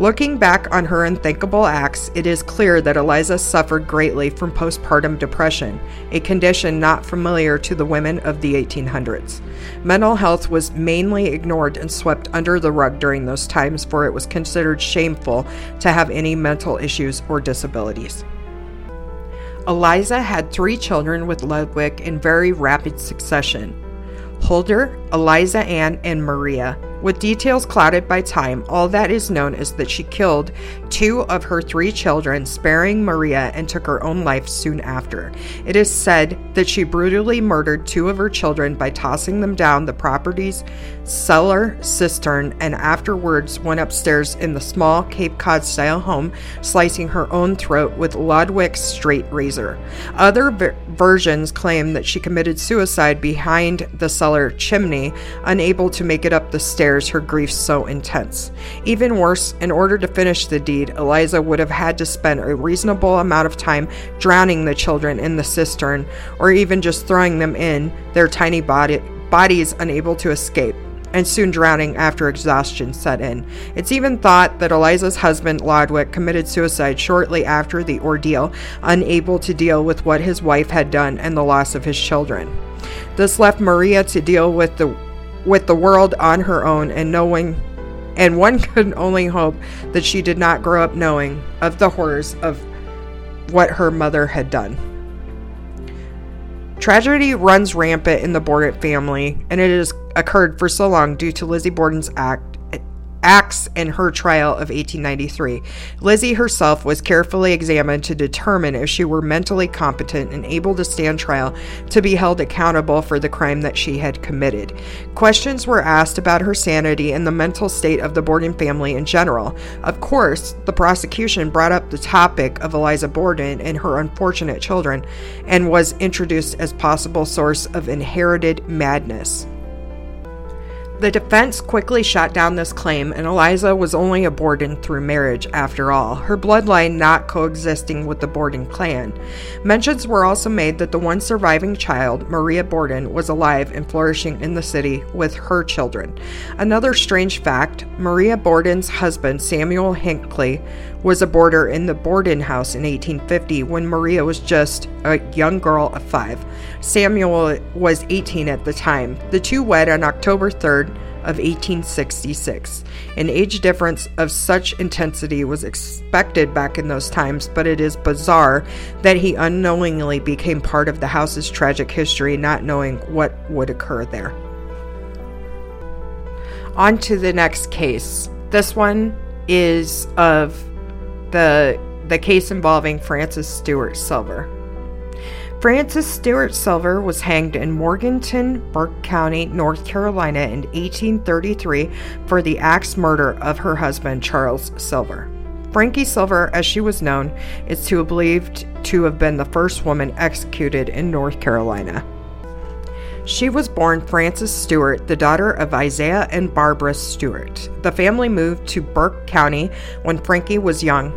Looking 0.00 0.38
back 0.38 0.72
on 0.72 0.84
her 0.84 1.06
unthinkable 1.06 1.66
acts, 1.66 2.12
it 2.14 2.24
is 2.24 2.40
clear 2.40 2.80
that 2.80 2.96
Eliza 2.96 3.36
suffered 3.36 3.88
greatly 3.88 4.30
from 4.30 4.52
postpartum 4.52 5.18
depression, 5.18 5.80
a 6.12 6.20
condition 6.20 6.78
not 6.78 7.04
familiar 7.04 7.58
to 7.58 7.74
the 7.74 7.84
women 7.84 8.20
of 8.20 8.40
the 8.40 8.54
1800s. 8.54 9.40
Mental 9.82 10.14
health 10.14 10.50
was 10.50 10.70
mainly 10.70 11.26
ignored 11.26 11.76
and 11.76 11.90
swept 11.90 12.28
under 12.32 12.60
the 12.60 12.70
rug 12.70 13.00
during 13.00 13.26
those 13.26 13.48
times, 13.48 13.84
for 13.84 14.06
it 14.06 14.14
was 14.14 14.24
considered 14.24 14.80
shameful 14.80 15.44
to 15.80 15.90
have 15.90 16.10
any 16.10 16.36
mental 16.36 16.76
issues 16.76 17.20
or 17.28 17.40
disabilities. 17.40 18.24
Eliza 19.66 20.22
had 20.22 20.52
three 20.52 20.76
children 20.76 21.26
with 21.26 21.42
Ludwig 21.42 22.00
in 22.02 22.20
very 22.20 22.52
rapid 22.52 23.00
succession 23.00 23.74
Holder, 24.42 24.96
Eliza 25.12 25.58
Ann, 25.64 25.98
and 26.04 26.22
Maria. 26.22 26.78
With 27.00 27.20
details 27.20 27.64
clouded 27.64 28.08
by 28.08 28.22
time, 28.22 28.64
all 28.68 28.88
that 28.88 29.12
is 29.12 29.30
known 29.30 29.54
is 29.54 29.70
that 29.72 29.88
she 29.88 30.02
killed 30.02 30.50
two 30.90 31.20
of 31.22 31.44
her 31.44 31.62
three 31.62 31.92
children, 31.92 32.44
sparing 32.44 33.04
Maria, 33.04 33.52
and 33.54 33.68
took 33.68 33.86
her 33.86 34.02
own 34.02 34.24
life 34.24 34.48
soon 34.48 34.80
after. 34.80 35.30
It 35.64 35.76
is 35.76 35.88
said 35.88 36.36
that 36.54 36.68
she 36.68 36.82
brutally 36.82 37.40
murdered 37.40 37.86
two 37.86 38.08
of 38.08 38.16
her 38.16 38.28
children 38.28 38.74
by 38.74 38.90
tossing 38.90 39.40
them 39.40 39.54
down 39.54 39.86
the 39.86 39.92
property's 39.92 40.64
cellar 41.04 41.80
cistern 41.80 42.54
and 42.60 42.74
afterwards 42.74 43.58
went 43.60 43.80
upstairs 43.80 44.34
in 44.34 44.52
the 44.52 44.60
small 44.60 45.04
Cape 45.04 45.38
Cod 45.38 45.64
style 45.64 46.00
home, 46.00 46.32
slicing 46.62 47.08
her 47.08 47.32
own 47.32 47.54
throat 47.54 47.96
with 47.96 48.16
Ludwig's 48.16 48.80
straight 48.80 49.24
razor. 49.30 49.78
Other 50.14 50.50
ver- 50.50 50.76
versions 50.88 51.52
claim 51.52 51.92
that 51.92 52.04
she 52.04 52.18
committed 52.20 52.58
suicide 52.58 53.20
behind 53.20 53.88
the 53.94 54.08
cellar 54.08 54.50
chimney, 54.50 55.12
unable 55.44 55.88
to 55.90 56.04
make 56.04 56.24
it 56.24 56.32
up 56.32 56.50
the 56.50 56.60
stairs 56.60 56.87
her 56.88 57.20
grief 57.20 57.52
so 57.52 57.86
intense. 57.86 58.50
Even 58.84 59.18
worse, 59.18 59.54
in 59.60 59.70
order 59.70 59.98
to 59.98 60.08
finish 60.08 60.46
the 60.46 60.58
deed, 60.58 60.90
Eliza 60.90 61.42
would 61.42 61.58
have 61.58 61.70
had 61.70 61.98
to 61.98 62.06
spend 62.06 62.40
a 62.40 62.54
reasonable 62.54 63.18
amount 63.18 63.46
of 63.46 63.56
time 63.56 63.88
drowning 64.18 64.64
the 64.64 64.74
children 64.74 65.20
in 65.20 65.36
the 65.36 65.44
cistern, 65.44 66.06
or 66.38 66.50
even 66.50 66.80
just 66.80 67.06
throwing 67.06 67.38
them 67.38 67.54
in, 67.54 67.92
their 68.14 68.28
tiny 68.28 68.60
body, 68.60 69.02
bodies 69.30 69.74
unable 69.78 70.16
to 70.16 70.30
escape 70.30 70.74
and 71.12 71.26
soon 71.26 71.50
drowning 71.50 71.96
after 71.96 72.28
exhaustion 72.28 72.92
set 72.92 73.20
in. 73.20 73.46
It's 73.74 73.92
even 73.92 74.18
thought 74.18 74.58
that 74.58 74.72
Eliza's 74.72 75.16
husband, 75.16 75.60
Ludwig, 75.60 76.12
committed 76.12 76.46
suicide 76.46 77.00
shortly 77.00 77.44
after 77.44 77.82
the 77.82 78.00
ordeal, 78.00 78.52
unable 78.82 79.38
to 79.40 79.54
deal 79.54 79.84
with 79.84 80.04
what 80.04 80.20
his 80.20 80.42
wife 80.42 80.70
had 80.70 80.90
done 80.90 81.18
and 81.18 81.36
the 81.36 81.44
loss 81.44 81.74
of 81.74 81.84
his 81.84 81.98
children. 81.98 82.54
This 83.16 83.38
left 83.38 83.60
Maria 83.60 84.04
to 84.04 84.20
deal 84.20 84.52
with 84.52 84.76
the 84.76 84.94
with 85.48 85.66
the 85.66 85.74
world 85.74 86.14
on 86.20 86.40
her 86.40 86.64
own 86.64 86.90
and 86.90 87.10
knowing 87.10 87.60
and 88.16 88.36
one 88.36 88.58
could 88.74 88.92
only 88.94 89.26
hope 89.26 89.54
that 89.92 90.04
she 90.04 90.20
did 90.20 90.36
not 90.36 90.62
grow 90.62 90.84
up 90.84 90.94
knowing 90.94 91.42
of 91.60 91.78
the 91.78 91.88
horrors 91.88 92.34
of 92.42 92.62
what 93.52 93.70
her 93.70 93.90
mother 93.90 94.26
had 94.26 94.50
done. 94.50 94.76
Tragedy 96.80 97.34
runs 97.34 97.74
rampant 97.74 98.22
in 98.22 98.32
the 98.32 98.40
Borden 98.40 98.78
family, 98.80 99.44
and 99.50 99.60
it 99.60 99.70
has 99.70 99.92
occurred 100.14 100.58
for 100.58 100.68
so 100.68 100.88
long 100.88 101.16
due 101.16 101.32
to 101.32 101.46
Lizzie 101.46 101.70
Borden's 101.70 102.10
act, 102.16 102.47
acts 103.28 103.68
in 103.76 103.88
her 103.88 104.10
trial 104.10 104.52
of 104.52 104.70
1893. 104.70 105.60
Lizzie 106.00 106.32
herself 106.32 106.86
was 106.86 107.02
carefully 107.02 107.52
examined 107.52 108.02
to 108.02 108.14
determine 108.14 108.74
if 108.74 108.88
she 108.88 109.04
were 109.04 109.20
mentally 109.20 109.68
competent 109.68 110.32
and 110.32 110.46
able 110.46 110.74
to 110.74 110.82
stand 110.82 111.18
trial 111.18 111.54
to 111.90 112.00
be 112.00 112.14
held 112.14 112.40
accountable 112.40 113.02
for 113.02 113.20
the 113.20 113.28
crime 113.28 113.60
that 113.60 113.76
she 113.76 113.98
had 113.98 114.22
committed. 114.22 114.72
Questions 115.14 115.66
were 115.66 115.82
asked 115.82 116.16
about 116.16 116.40
her 116.40 116.54
sanity 116.54 117.12
and 117.12 117.26
the 117.26 117.30
mental 117.30 117.68
state 117.68 118.00
of 118.00 118.14
the 118.14 118.22
Borden 118.22 118.54
family 118.54 118.94
in 118.94 119.04
general. 119.04 119.54
Of 119.82 120.00
course, 120.00 120.56
the 120.64 120.72
prosecution 120.72 121.50
brought 121.50 121.70
up 121.70 121.90
the 121.90 121.98
topic 121.98 122.58
of 122.60 122.72
Eliza 122.72 123.08
Borden 123.08 123.60
and 123.60 123.76
her 123.76 124.00
unfortunate 124.00 124.62
children 124.62 125.04
and 125.44 125.68
was 125.68 125.92
introduced 125.98 126.58
as 126.58 126.72
possible 126.72 127.26
source 127.26 127.66
of 127.66 127.90
inherited 127.90 128.66
madness. 128.66 129.46
The 131.00 131.12
defense 131.12 131.60
quickly 131.60 132.02
shot 132.02 132.34
down 132.34 132.56
this 132.56 132.72
claim, 132.72 133.12
and 133.12 133.24
Eliza 133.24 133.76
was 133.76 133.94
only 133.94 134.24
a 134.24 134.32
Borden 134.32 134.74
through 134.82 135.02
marriage 135.02 135.46
after 135.52 135.92
all, 135.92 136.16
her 136.16 136.36
bloodline 136.36 136.96
not 136.96 137.28
coexisting 137.28 138.04
with 138.04 138.18
the 138.18 138.26
Borden 138.26 138.66
clan. 138.66 139.12
Mentions 139.62 140.08
were 140.08 140.24
also 140.24 140.50
made 140.50 140.76
that 140.78 140.90
the 140.90 140.98
one 140.98 141.20
surviving 141.20 141.76
child, 141.76 142.28
Maria 142.28 142.64
Borden, 142.64 143.12
was 143.12 143.28
alive 143.28 143.70
and 143.76 143.88
flourishing 143.88 144.40
in 144.40 144.54
the 144.54 144.62
city 144.62 145.04
with 145.14 145.36
her 145.36 145.62
children. 145.62 146.18
Another 146.58 146.92
strange 146.94 147.42
fact 147.44 147.84
Maria 147.98 148.36
Borden's 148.36 148.88
husband, 148.88 149.40
Samuel 149.40 149.92
Hinckley, 149.92 150.60
was 151.02 151.22
a 151.22 151.26
boarder 151.26 151.68
in 151.68 151.86
the 151.86 151.94
Borden 151.94 152.40
house 152.40 152.74
in 152.74 152.82
1850 152.82 153.62
when 153.62 153.86
Maria 153.86 154.24
was 154.24 154.40
just 154.40 154.88
a 155.04 155.20
young 155.34 155.58
girl 155.58 155.88
of 155.94 156.02
five. 156.02 156.44
Samuel 156.80 157.58
was 157.74 158.04
18 158.08 158.48
at 158.48 158.64
the 158.64 158.72
time. 158.72 159.18
The 159.30 159.40
two 159.40 159.62
wed 159.62 159.88
on 159.88 160.02
October 160.02 160.50
3rd 160.50 160.88
of 161.18 161.36
1866. 161.36 162.84
An 163.16 163.28
age 163.28 163.60
difference 163.60 164.08
of 164.18 164.30
such 164.30 164.72
intensity 164.80 165.44
was 165.44 165.64
expected 165.64 166.54
back 166.54 166.78
in 166.78 166.88
those 166.88 167.10
times, 167.10 167.48
but 167.54 167.66
it 167.66 167.80
is 167.80 167.96
bizarre 167.96 168.64
that 169.02 169.16
he 169.16 169.34
unknowingly 169.34 170.20
became 170.20 170.60
part 170.60 170.88
of 170.88 171.00
the 171.00 171.06
house's 171.06 171.50
tragic 171.50 171.90
history, 171.90 172.36
not 172.36 172.62
knowing 172.62 172.96
what 173.12 173.34
would 173.50 173.68
occur 173.68 174.04
there. 174.06 174.32
On 176.76 176.96
to 176.98 177.18
the 177.18 177.32
next 177.32 177.70
case. 177.70 178.30
This 178.50 178.74
one 178.74 179.16
is 179.48 180.06
of 180.16 180.64
the 181.30 181.78
the 182.08 182.18
case 182.18 182.50
involving 182.50 182.98
Frances 182.98 183.46
Stewart 183.46 183.96
Silver. 183.96 184.48
Frances 185.60 186.06
Stewart 186.06 186.54
Silver 186.54 187.00
was 187.00 187.20
hanged 187.20 187.56
in 187.56 187.72
Morganton, 187.72 188.60
Burke 188.72 189.02
County, 189.02 189.46
North 189.46 189.84
Carolina 189.84 190.40
in 190.40 190.62
1833 190.70 191.90
for 192.26 192.40
the 192.40 192.58
axe 192.60 192.96
murder 192.96 193.34
of 193.40 193.58
her 193.58 193.74
husband, 193.74 194.22
Charles 194.22 194.70
Silver. 194.76 195.28
Frankie 195.72 196.04
Silver, 196.04 196.50
as 196.54 196.64
she 196.64 196.80
was 196.80 197.02
known, 197.02 197.30
is 197.66 197.84
to 197.86 198.04
believed 198.04 198.66
to 198.84 199.02
have 199.02 199.18
been 199.18 199.36
the 199.36 199.44
first 199.46 199.84
woman 199.84 200.12
executed 200.16 200.88
in 200.88 201.10
North 201.10 201.40
Carolina. 201.40 202.04
She 203.28 203.50
was 203.50 203.68
born 203.68 204.00
Frances 204.06 204.50
Stewart, 204.50 205.06
the 205.06 205.14
daughter 205.14 205.50
of 205.50 205.74
Isaiah 205.74 206.26
and 206.30 206.52
Barbara 206.52 206.94
Stewart. 206.94 207.68
The 207.82 207.92
family 207.92 208.30
moved 208.30 208.66
to 208.68 208.80
Burke 208.80 209.26
County 209.26 209.70
when 210.02 210.16
Frankie 210.16 210.56
was 210.56 210.82
young, 210.82 211.12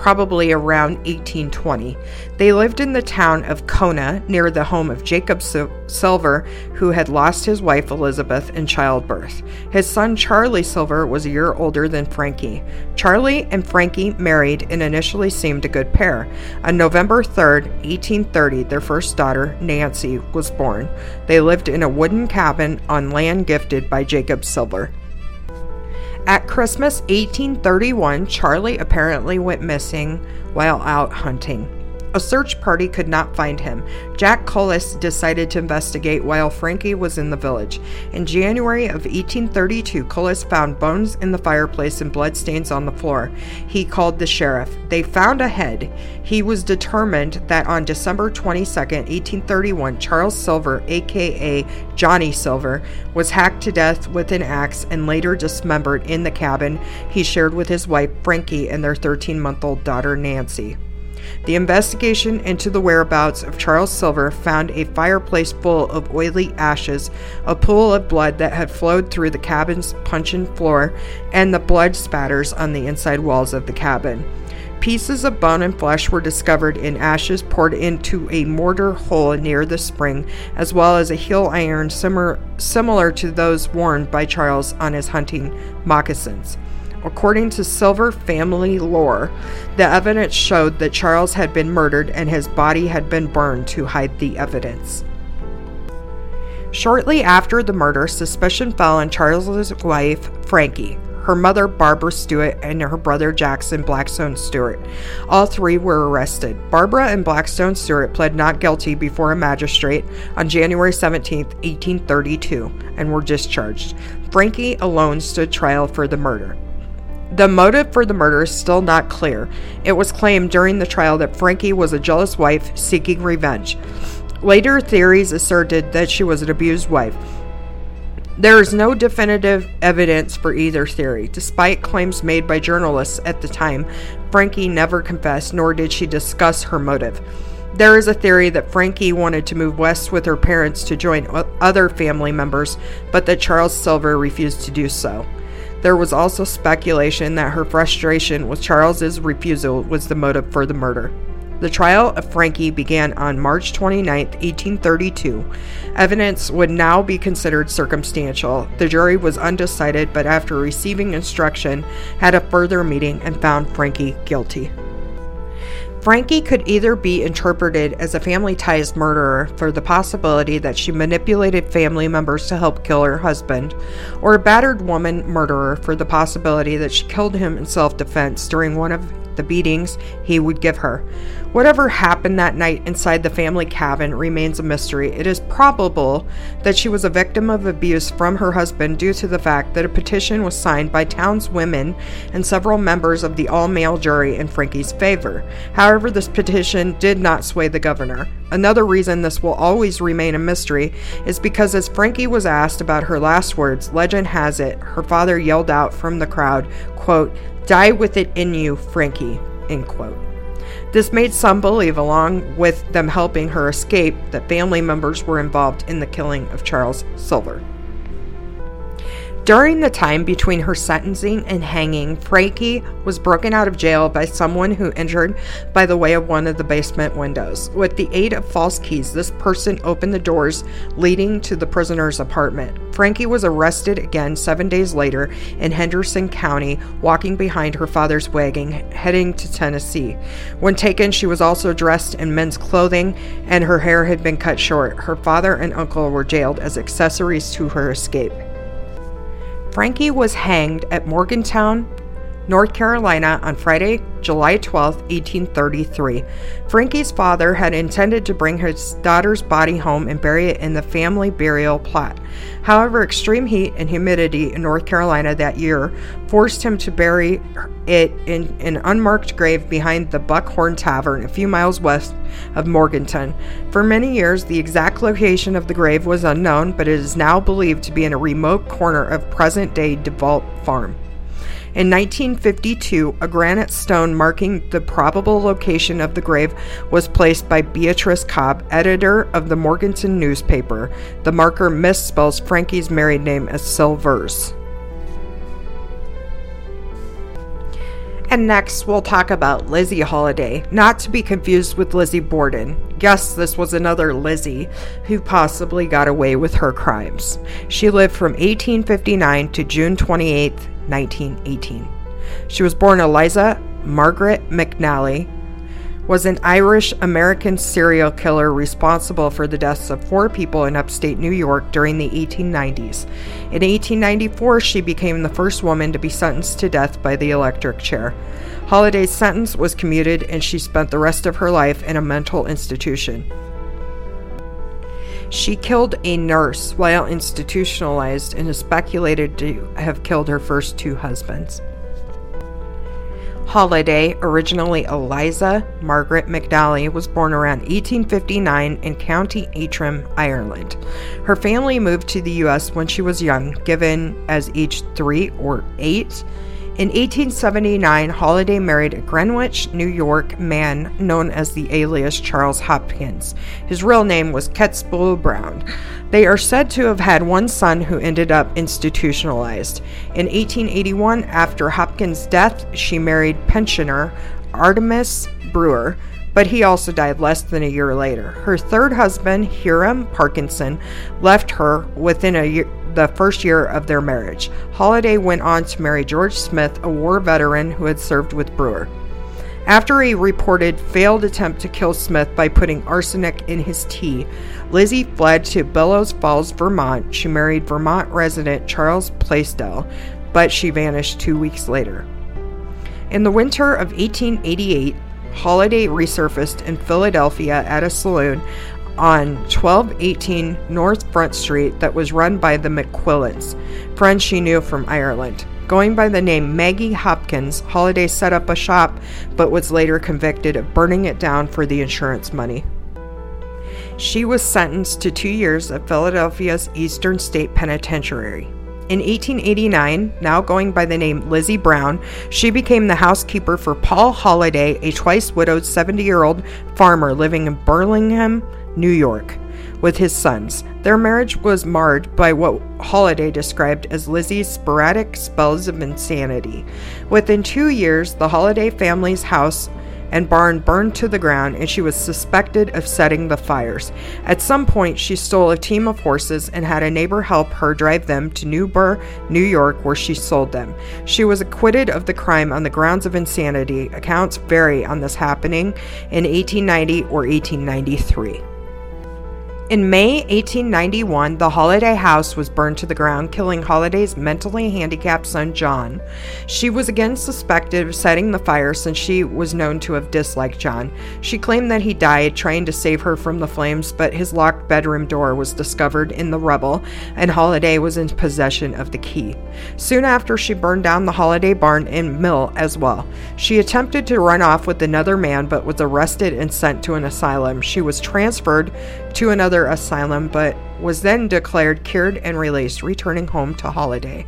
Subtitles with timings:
[0.00, 1.94] probably around 1820.
[2.38, 6.40] They lived in the town of Kona near the home of Jacob Silver,
[6.72, 9.42] who had lost his wife Elizabeth in childbirth.
[9.70, 12.62] His son Charlie Silver was a year older than Frankie.
[12.96, 16.26] Charlie and Frankie married and initially seemed a good pair.
[16.64, 20.88] On November 3, 1830, their first daughter, Nancy, was born.
[21.26, 24.90] They lived in a wooden cabin on land gifted by Jacob Silver.
[26.26, 30.18] At Christmas 1831, Charlie apparently went missing
[30.52, 31.79] while out hunting.
[32.12, 33.86] A search party could not find him.
[34.16, 37.80] Jack Cullis decided to investigate while Frankie was in the village.
[38.12, 43.30] In January of 1832, Cullis found bones in the fireplace and bloodstains on the floor.
[43.68, 44.76] He called the sheriff.
[44.88, 45.92] They found a head.
[46.24, 52.82] He was determined that on December 22, 1831, Charles Silver, aka Johnny Silver,
[53.14, 56.78] was hacked to death with an axe and later dismembered in the cabin
[57.10, 60.76] he shared with his wife Frankie and their 13 month old daughter Nancy.
[61.44, 67.10] The investigation into the whereabouts of Charles Silver found a fireplace full of oily ashes,
[67.46, 70.92] a pool of blood that had flowed through the cabin's puncheon floor,
[71.32, 74.24] and the blood spatters on the inside walls of the cabin.
[74.80, 79.66] Pieces of bone and flesh were discovered in ashes poured into a mortar hole near
[79.66, 84.72] the spring, as well as a heel iron similar, similar to those worn by Charles
[84.74, 85.54] on his hunting
[85.84, 86.56] moccasins.
[87.04, 89.30] According to Silver family lore,
[89.76, 93.86] the evidence showed that Charles had been murdered and his body had been burned to
[93.86, 95.04] hide the evidence.
[96.72, 102.80] Shortly after the murder, suspicion fell on Charles's wife, Frankie, her mother, Barbara Stewart, and
[102.80, 104.80] her brother, Jackson Blackstone Stewart.
[105.28, 106.56] All three were arrested.
[106.70, 110.04] Barbara and Blackstone Stewart pled not guilty before a magistrate
[110.36, 113.96] on January 17, 1832, and were discharged.
[114.30, 116.56] Frankie alone stood trial for the murder.
[117.32, 119.48] The motive for the murder is still not clear.
[119.84, 123.78] It was claimed during the trial that Frankie was a jealous wife seeking revenge.
[124.42, 127.16] Later theories asserted that she was an abused wife.
[128.38, 131.28] There is no definitive evidence for either theory.
[131.28, 133.86] Despite claims made by journalists at the time,
[134.32, 137.20] Frankie never confessed nor did she discuss her motive.
[137.74, 141.28] There is a theory that Frankie wanted to move west with her parents to join
[141.60, 142.78] other family members,
[143.12, 145.24] but that Charles Silver refused to do so.
[145.82, 150.74] There was also speculation that her frustration with Charles's refusal was the motive for the
[150.74, 151.10] murder.
[151.60, 155.44] The trial of Frankie began on March 29, 1832.
[155.94, 158.66] Evidence would now be considered circumstantial.
[158.78, 161.82] The jury was undecided, but after receiving instruction,
[162.18, 164.70] had a further meeting and found Frankie guilty.
[166.02, 170.92] Frankie could either be interpreted as a family ties murderer for the possibility that she
[170.92, 173.74] manipulated family members to help kill her husband,
[174.22, 178.48] or a battered woman murderer for the possibility that she killed him in self defense
[178.48, 181.04] during one of the beatings he would give her.
[181.52, 185.10] Whatever happened that night inside the family cabin remains a mystery.
[185.10, 186.24] It is probable
[186.62, 189.84] that she was a victim of abuse from her husband due to the fact that
[189.84, 192.00] a petition was signed by townswomen
[192.32, 195.42] and several members of the all male jury in Frankie's favor.
[195.72, 198.28] However, this petition did not sway the governor.
[198.52, 200.92] Another reason this will always remain a mystery
[201.26, 205.36] is because as Frankie was asked about her last words, legend has it her father
[205.36, 207.36] yelled out from the crowd, quote,
[207.66, 210.29] Die with it in you, Frankie, end quote.
[210.92, 215.84] This made some believe, along with them helping her escape, that family members were involved
[215.88, 217.62] in the killing of Charles Silver.
[219.50, 224.24] During the time between her sentencing and hanging, Frankie was broken out of jail by
[224.24, 225.36] someone who entered
[225.72, 227.68] by the way of one of the basement windows.
[227.70, 230.62] With the aid of false keys, this person opened the doors
[230.96, 232.94] leading to the prisoner's apartment.
[232.94, 238.70] Frankie was arrested again seven days later in Henderson County, walking behind her father's wagon
[238.92, 240.12] heading to Tennessee.
[240.60, 244.60] When taken, she was also dressed in men's clothing and her hair had been cut
[244.60, 244.96] short.
[244.96, 248.32] Her father and uncle were jailed as accessories to her escape.
[249.72, 251.88] Frankie was hanged at Morganton,
[252.48, 256.24] North Carolina on Friday, July 12, 1833.
[256.68, 260.82] Frankie's father had intended to bring his daughter's body home and bury it in the
[260.82, 262.18] family burial plot.
[262.62, 265.92] However, extreme heat and humidity in North Carolina that year
[266.26, 267.40] forced him to bury
[267.86, 272.14] it in an unmarked grave behind the Buckhorn Tavern a few miles west
[272.54, 273.34] of Morganton.
[273.70, 277.38] For many years, the exact location of the grave was unknown, but it is now
[277.38, 280.94] believed to be in a remote corner of present day DeVault Farm.
[281.72, 286.52] In 1952, a granite stone marking the probable location of the grave
[286.90, 290.90] was placed by Beatrice Cobb, editor of the Morganton newspaper.
[291.22, 294.52] The marker misspells Frankie's married name as Silvers.
[298.30, 302.76] And next, we'll talk about Lizzie Holliday, not to be confused with Lizzie Borden.
[303.00, 304.68] Yes, this was another Lizzie
[305.04, 307.40] who possibly got away with her crimes.
[307.68, 311.88] She lived from 1859 to June 28, 1918.
[312.46, 315.28] She was born Eliza Margaret McNally,
[316.10, 321.20] was an Irish American serial killer responsible for the deaths of four people in upstate
[321.20, 323.04] New York during the 1890s.
[323.52, 327.78] In 1894, she became the first woman to be sentenced to death by the electric
[327.78, 328.12] chair.
[328.66, 332.46] Holliday's sentence was commuted and she spent the rest of her life in a mental
[332.46, 333.24] institution.
[335.28, 340.96] She killed a nurse while institutionalized and is speculated to have killed her first two
[340.96, 341.62] husbands.
[343.50, 350.74] Holliday, originally Eliza Margaret McNally, was born around 1859 in County Antrim, Ireland.
[351.24, 352.72] Her family moved to the U.S.
[352.76, 356.22] when she was young, given as age three or eight.
[356.80, 363.34] In 1879, Holliday married a Greenwich, New York man known as the alias Charles Hopkins.
[363.66, 365.62] His real name was Ketzbull Brown.
[366.10, 369.82] They are said to have had one son who ended up institutionalized.
[370.14, 374.10] In 1881, after Hopkins' death, she married pensioner
[374.54, 375.98] Artemus Brewer,
[376.32, 378.30] but he also died less than a year later.
[378.30, 380.80] Her third husband, Hiram Parkinson,
[381.20, 384.50] left her within a year, the first year of their marriage.
[384.72, 388.88] Holliday went on to marry George Smith, a war veteran who had served with Brewer.
[389.66, 394.26] After a reported failed attempt to kill Smith by putting arsenic in his tea,
[394.70, 397.14] Lizzie fled to Bellows Falls, Vermont.
[397.14, 399.86] She married Vermont resident Charles Plaisdell,
[400.32, 402.06] but she vanished two weeks later.
[403.10, 404.96] In the winter of 1888,
[405.34, 408.40] Holliday resurfaced in Philadelphia at a saloon
[409.00, 413.56] on 1218 North Front Street that was run by the McQuillans,
[413.96, 415.46] friends she knew from Ireland.
[415.66, 419.00] Going by the name Maggie Hopkins, Holliday set up a shop
[419.36, 422.62] but was later convicted of burning it down for the insurance money.
[423.96, 428.44] She was sentenced to two years at Philadelphia's Eastern State Penitentiary.
[428.90, 434.10] In 1889, now going by the name Lizzie Brown, she became the housekeeper for Paul
[434.10, 436.42] Holliday, a twice widowed 70 year old
[436.74, 438.42] farmer living in Burlingham,
[438.80, 439.36] New York,
[439.82, 440.64] with his sons.
[440.82, 446.64] Their marriage was marred by what Holliday described as Lizzie's sporadic spells of insanity.
[447.10, 449.68] Within two years, the Holliday family's house
[450.12, 453.92] and barn burned to the ground, and she was suspected of setting the fires.
[454.24, 457.74] At some point, she stole a team of horses and had a neighbor help her
[457.74, 460.74] drive them to Newburgh, New York, where she sold them.
[461.04, 463.86] She was acquitted of the crime on the grounds of insanity.
[463.88, 465.74] Accounts vary on this happening
[466.10, 468.49] in 1890 or 1893.
[469.70, 475.26] In May 1891, the Holliday house was burned to the ground, killing Holliday's mentally handicapped
[475.26, 476.02] son John.
[476.48, 480.58] She was again suspected of setting the fire since she was known to have disliked
[480.58, 480.90] John.
[481.20, 484.66] She claimed that he died trying to save her from the flames, but his locked
[484.66, 486.82] bedroom door was discovered in the rubble,
[487.14, 489.36] and Holliday was in possession of the key.
[489.76, 493.06] Soon after, she burned down the Holliday barn and mill as well.
[493.36, 497.04] She attempted to run off with another man, but was arrested and sent to an
[497.04, 497.62] asylum.
[497.62, 498.72] She was transferred
[499.14, 504.26] to another asylum, but was then declared cured and released, returning home to Holliday.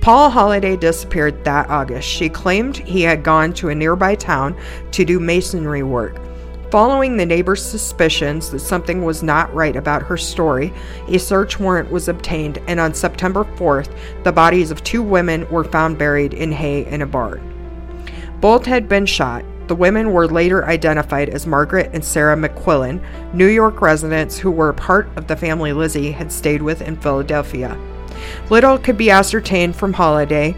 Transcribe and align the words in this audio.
Paul 0.00 0.30
Holliday 0.30 0.76
disappeared 0.76 1.44
that 1.44 1.68
August. 1.68 2.08
She 2.08 2.28
claimed 2.28 2.76
he 2.76 3.02
had 3.02 3.22
gone 3.22 3.52
to 3.54 3.68
a 3.68 3.74
nearby 3.74 4.14
town 4.14 4.56
to 4.92 5.04
do 5.04 5.18
masonry 5.20 5.82
work. 5.82 6.20
Following 6.70 7.16
the 7.16 7.24
neighbor's 7.24 7.64
suspicions 7.64 8.50
that 8.50 8.58
something 8.58 9.04
was 9.04 9.22
not 9.22 9.54
right 9.54 9.76
about 9.76 10.02
her 10.02 10.16
story, 10.16 10.72
a 11.08 11.18
search 11.18 11.60
warrant 11.60 11.90
was 11.90 12.08
obtained, 12.08 12.58
and 12.66 12.80
on 12.80 12.92
September 12.92 13.44
4th, 13.56 13.96
the 14.24 14.32
bodies 14.32 14.72
of 14.72 14.82
two 14.82 15.02
women 15.02 15.48
were 15.48 15.64
found 15.64 15.96
buried 15.96 16.34
in 16.34 16.50
hay 16.50 16.84
in 16.86 17.02
a 17.02 17.06
barn. 17.06 17.40
Both 18.40 18.66
had 18.66 18.88
been 18.88 19.06
shot, 19.06 19.44
the 19.68 19.74
women 19.74 20.12
were 20.12 20.28
later 20.28 20.64
identified 20.66 21.28
as 21.28 21.46
Margaret 21.46 21.90
and 21.92 22.04
Sarah 22.04 22.36
McQuillan, 22.36 23.00
New 23.34 23.46
York 23.46 23.80
residents 23.80 24.38
who 24.38 24.50
were 24.50 24.72
part 24.72 25.08
of 25.16 25.26
the 25.26 25.36
family 25.36 25.72
Lizzie 25.72 26.12
had 26.12 26.30
stayed 26.30 26.62
with 26.62 26.82
in 26.82 26.96
Philadelphia. 26.96 27.76
Little 28.50 28.78
could 28.78 28.96
be 28.96 29.10
ascertained 29.10 29.76
from 29.76 29.92
Holliday, 29.92 30.56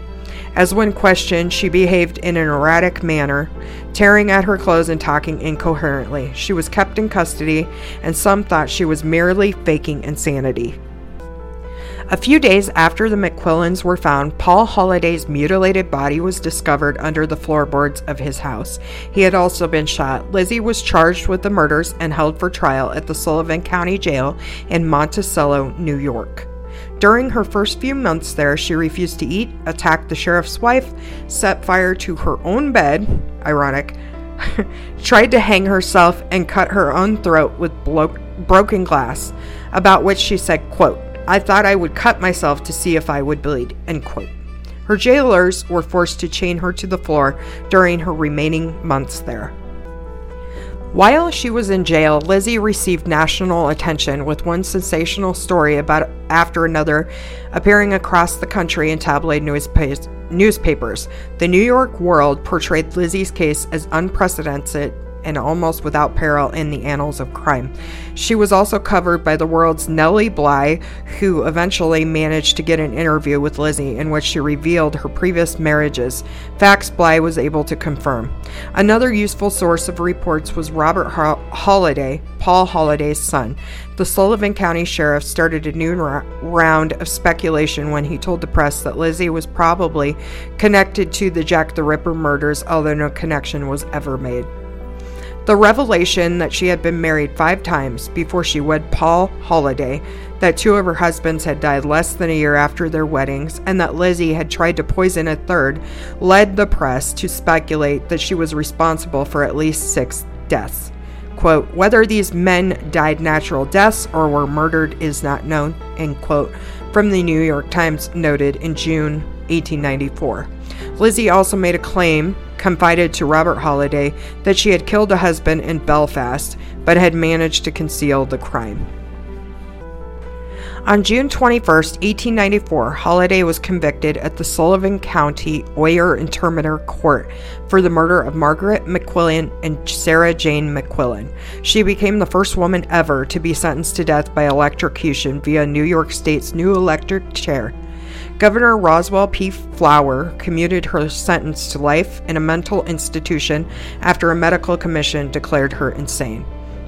as 0.55 0.73
when 0.73 0.91
questioned, 0.91 1.53
she 1.53 1.69
behaved 1.69 2.17
in 2.19 2.35
an 2.35 2.47
erratic 2.47 3.03
manner, 3.03 3.49
tearing 3.93 4.31
at 4.31 4.43
her 4.43 4.57
clothes 4.57 4.89
and 4.89 4.99
talking 4.99 5.41
incoherently. 5.41 6.31
She 6.33 6.53
was 6.53 6.67
kept 6.67 6.97
in 6.97 7.09
custody, 7.09 7.67
and 8.01 8.15
some 8.15 8.43
thought 8.43 8.69
she 8.69 8.85
was 8.85 9.03
merely 9.03 9.51
faking 9.51 10.03
insanity. 10.03 10.79
A 12.11 12.17
few 12.17 12.39
days 12.39 12.69
after 12.69 13.07
the 13.07 13.15
McQuillans 13.15 13.83
were 13.83 13.95
found, 13.95 14.35
Paul 14.39 14.65
Holliday's 14.65 15.29
mutilated 15.29 15.91
body 15.91 16.19
was 16.19 16.39
discovered 16.39 16.97
under 16.97 17.27
the 17.27 17.37
floorboards 17.37 18.01
of 18.07 18.17
his 18.17 18.39
house. 18.39 18.79
He 19.11 19.21
had 19.21 19.35
also 19.35 19.67
been 19.67 19.85
shot. 19.85 20.31
Lizzie 20.31 20.59
was 20.59 20.81
charged 20.81 21.27
with 21.27 21.43
the 21.43 21.51
murders 21.51 21.93
and 21.99 22.11
held 22.11 22.39
for 22.39 22.49
trial 22.49 22.91
at 22.93 23.05
the 23.05 23.13
Sullivan 23.13 23.61
County 23.61 23.99
Jail 23.99 24.35
in 24.69 24.87
Monticello, 24.87 25.69
New 25.77 25.97
York. 25.97 26.47
During 26.97 27.29
her 27.29 27.43
first 27.43 27.79
few 27.79 27.93
months 27.93 28.33
there, 28.33 28.57
she 28.57 28.73
refused 28.73 29.19
to 29.19 29.27
eat, 29.27 29.51
attacked 29.67 30.09
the 30.09 30.15
sheriff's 30.15 30.59
wife, 30.59 30.91
set 31.27 31.63
fire 31.63 31.93
to 31.93 32.15
her 32.15 32.39
own 32.43 32.71
bed, 32.71 33.07
ironic, 33.45 33.95
tried 35.03 35.29
to 35.29 35.39
hang 35.39 35.67
herself, 35.67 36.23
and 36.31 36.49
cut 36.49 36.69
her 36.69 36.91
own 36.91 37.21
throat 37.21 37.51
with 37.59 37.83
blo- 37.83 38.17
broken 38.47 38.83
glass, 38.83 39.31
about 39.73 40.03
which 40.03 40.17
she 40.17 40.37
said, 40.37 40.67
quote, 40.71 40.97
I 41.29 41.37
thought 41.37 41.67
I 41.67 41.75
would 41.75 41.93
cut 41.93 42.19
myself 42.19 42.63
to 42.63 42.73
see 42.73 42.95
if 42.95 43.07
I 43.07 43.21
would 43.21 43.43
bleed. 43.43 43.77
End 43.85 44.03
quote. 44.03 44.29
Her 44.85 44.97
jailers 44.97 45.69
were 45.69 45.83
forced 45.83 46.19
to 46.21 46.27
chain 46.27 46.57
her 46.57 46.73
to 46.73 46.87
the 46.87 46.97
floor 46.97 47.39
during 47.69 47.99
her 47.99 48.15
remaining 48.15 48.75
months 48.85 49.19
there. 49.19 49.49
While 50.91 51.29
she 51.29 51.51
was 51.51 51.69
in 51.69 51.85
jail, 51.85 52.19
Lizzie 52.21 52.57
received 52.57 53.07
national 53.07 53.69
attention 53.69 54.25
with 54.25 54.47
one 54.47 54.63
sensational 54.63 55.35
story 55.35 55.77
about 55.77 56.09
after 56.31 56.65
another 56.65 57.07
appearing 57.51 57.93
across 57.93 58.37
the 58.37 58.47
country 58.47 58.89
in 58.89 58.97
tabloid 58.97 59.43
newspapers. 59.43 61.07
The 61.37 61.47
New 61.47 61.61
York 61.61 61.99
World 61.99 62.43
portrayed 62.43 62.95
Lizzie's 62.95 63.29
case 63.29 63.67
as 63.71 63.87
unprecedented 63.91 64.95
and 65.23 65.37
almost 65.37 65.83
without 65.83 66.15
peril 66.15 66.49
in 66.51 66.69
the 66.69 66.83
annals 66.83 67.19
of 67.19 67.33
crime. 67.33 67.73
She 68.15 68.35
was 68.35 68.51
also 68.51 68.79
covered 68.79 69.23
by 69.23 69.37
the 69.37 69.47
world's 69.47 69.87
Nellie 69.87 70.29
Bly, 70.29 70.79
who 71.19 71.43
eventually 71.43 72.05
managed 72.05 72.57
to 72.57 72.63
get 72.63 72.79
an 72.79 72.93
interview 72.93 73.39
with 73.39 73.57
Lizzie 73.57 73.97
in 73.97 74.09
which 74.09 74.23
she 74.23 74.39
revealed 74.39 74.95
her 74.95 75.09
previous 75.09 75.59
marriages, 75.59 76.23
facts 76.57 76.89
Bly 76.89 77.19
was 77.19 77.37
able 77.37 77.63
to 77.63 77.75
confirm. 77.75 78.33
Another 78.73 79.13
useful 79.13 79.49
source 79.49 79.87
of 79.87 79.99
reports 79.99 80.55
was 80.55 80.71
Robert 80.71 81.09
Holliday, 81.09 82.21
Paul 82.39 82.65
Holliday's 82.65 83.19
son. 83.19 83.55
The 83.97 84.05
Sullivan 84.05 84.53
County 84.53 84.85
Sheriff 84.85 85.23
started 85.23 85.67
a 85.67 85.73
new 85.73 85.93
ra- 85.95 86.23
round 86.41 86.93
of 86.93 87.07
speculation 87.07 87.91
when 87.91 88.05
he 88.05 88.17
told 88.17 88.39
the 88.41 88.47
press 88.47 88.81
that 88.83 88.97
Lizzie 88.97 89.29
was 89.29 89.45
probably 89.45 90.15
connected 90.57 91.11
to 91.13 91.29
the 91.29 91.43
Jack 91.43 91.75
the 91.75 91.83
Ripper 91.83 92.13
murders, 92.13 92.63
although 92.63 92.93
no 92.93 93.09
connection 93.09 93.67
was 93.67 93.83
ever 93.91 94.17
made. 94.17 94.45
The 95.45 95.55
revelation 95.55 96.37
that 96.37 96.53
she 96.53 96.67
had 96.67 96.81
been 96.81 97.01
married 97.01 97.35
five 97.35 97.63
times 97.63 98.09
before 98.09 98.43
she 98.43 98.61
wed 98.61 98.91
Paul 98.91 99.27
Holliday, 99.41 100.01
that 100.39 100.57
two 100.57 100.75
of 100.75 100.85
her 100.85 100.93
husbands 100.93 101.43
had 101.43 101.59
died 101.59 101.85
less 101.85 102.13
than 102.13 102.29
a 102.29 102.37
year 102.37 102.55
after 102.55 102.87
their 102.87 103.05
weddings, 103.05 103.59
and 103.65 103.81
that 103.81 103.95
Lizzie 103.95 104.33
had 104.33 104.49
tried 104.49 104.77
to 104.77 104.83
poison 104.83 105.27
a 105.27 105.35
third, 105.35 105.81
led 106.21 106.55
the 106.55 106.67
press 106.67 107.13
to 107.13 107.27
speculate 107.27 108.09
that 108.09 108.21
she 108.21 108.35
was 108.35 108.53
responsible 108.53 109.25
for 109.25 109.43
at 109.43 109.55
least 109.55 109.93
six 109.93 110.25
deaths. 110.47 110.91
Quote, 111.35 111.73
whether 111.73 112.05
these 112.05 112.33
men 112.33 112.89
died 112.91 113.21
natural 113.21 113.65
deaths 113.65 114.07
or 114.13 114.27
were 114.27 114.45
murdered 114.45 115.01
is 115.01 115.23
not 115.23 115.45
known, 115.45 115.73
end 115.97 116.19
quote, 116.21 116.51
from 116.91 117.09
the 117.09 117.23
New 117.23 117.41
York 117.41 117.69
Times 117.69 118.13
noted 118.13 118.57
in 118.57 118.75
June 118.75 119.21
1894. 119.47 120.47
Lizzie 120.97 121.29
also 121.29 121.55
made 121.55 121.75
a 121.75 121.79
claim 121.79 122.35
confided 122.59 123.13
to 123.13 123.25
Robert 123.25 123.55
Holliday 123.55 124.13
that 124.43 124.57
she 124.57 124.69
had 124.69 124.85
killed 124.85 125.11
a 125.11 125.17
husband 125.17 125.61
in 125.61 125.79
Belfast 125.79 126.57
but 126.85 126.97
had 126.97 127.15
managed 127.15 127.63
to 127.63 127.71
conceal 127.71 128.25
the 128.25 128.37
crime. 128.37 128.85
On 130.85 131.03
June 131.03 131.29
21, 131.29 131.61
1894, 131.67 132.91
Holliday 132.91 133.43
was 133.43 133.59
convicted 133.59 134.17
at 134.17 134.37
the 134.37 134.43
Sullivan 134.43 134.97
County 134.97 135.63
Oyer 135.77 136.15
and 136.15 136.31
Terminer 136.31 136.79
Court 136.79 137.29
for 137.67 137.81
the 137.81 137.89
murder 137.89 138.21
of 138.21 138.33
Margaret 138.33 138.85
McQuillan 138.85 139.51
and 139.63 139.77
Sarah 139.87 140.33
Jane 140.33 140.73
McQuillan. 140.73 141.31
She 141.63 141.83
became 141.83 142.17
the 142.17 142.25
first 142.25 142.57
woman 142.57 142.85
ever 142.89 143.25
to 143.25 143.39
be 143.39 143.53
sentenced 143.53 143.97
to 143.97 144.05
death 144.05 144.33
by 144.33 144.47
electrocution 144.47 145.41
via 145.41 145.65
New 145.65 145.83
York 145.83 146.11
State's 146.11 146.53
new 146.53 146.73
electric 146.73 147.33
chair. 147.33 147.73
Governor 148.39 148.77
Roswell 148.77 149.27
P. 149.27 149.49
Flower 149.49 150.33
commuted 150.37 150.85
her 150.85 151.09
sentence 151.09 151.73
to 151.73 151.77
life 151.77 152.21
in 152.29 152.37
a 152.37 152.39
mental 152.39 152.85
institution 152.85 153.67
after 153.99 154.31
a 154.31 154.35
medical 154.35 154.77
commission 154.77 155.29
declared 155.29 155.73
her 155.73 155.91
insane. 155.91 156.45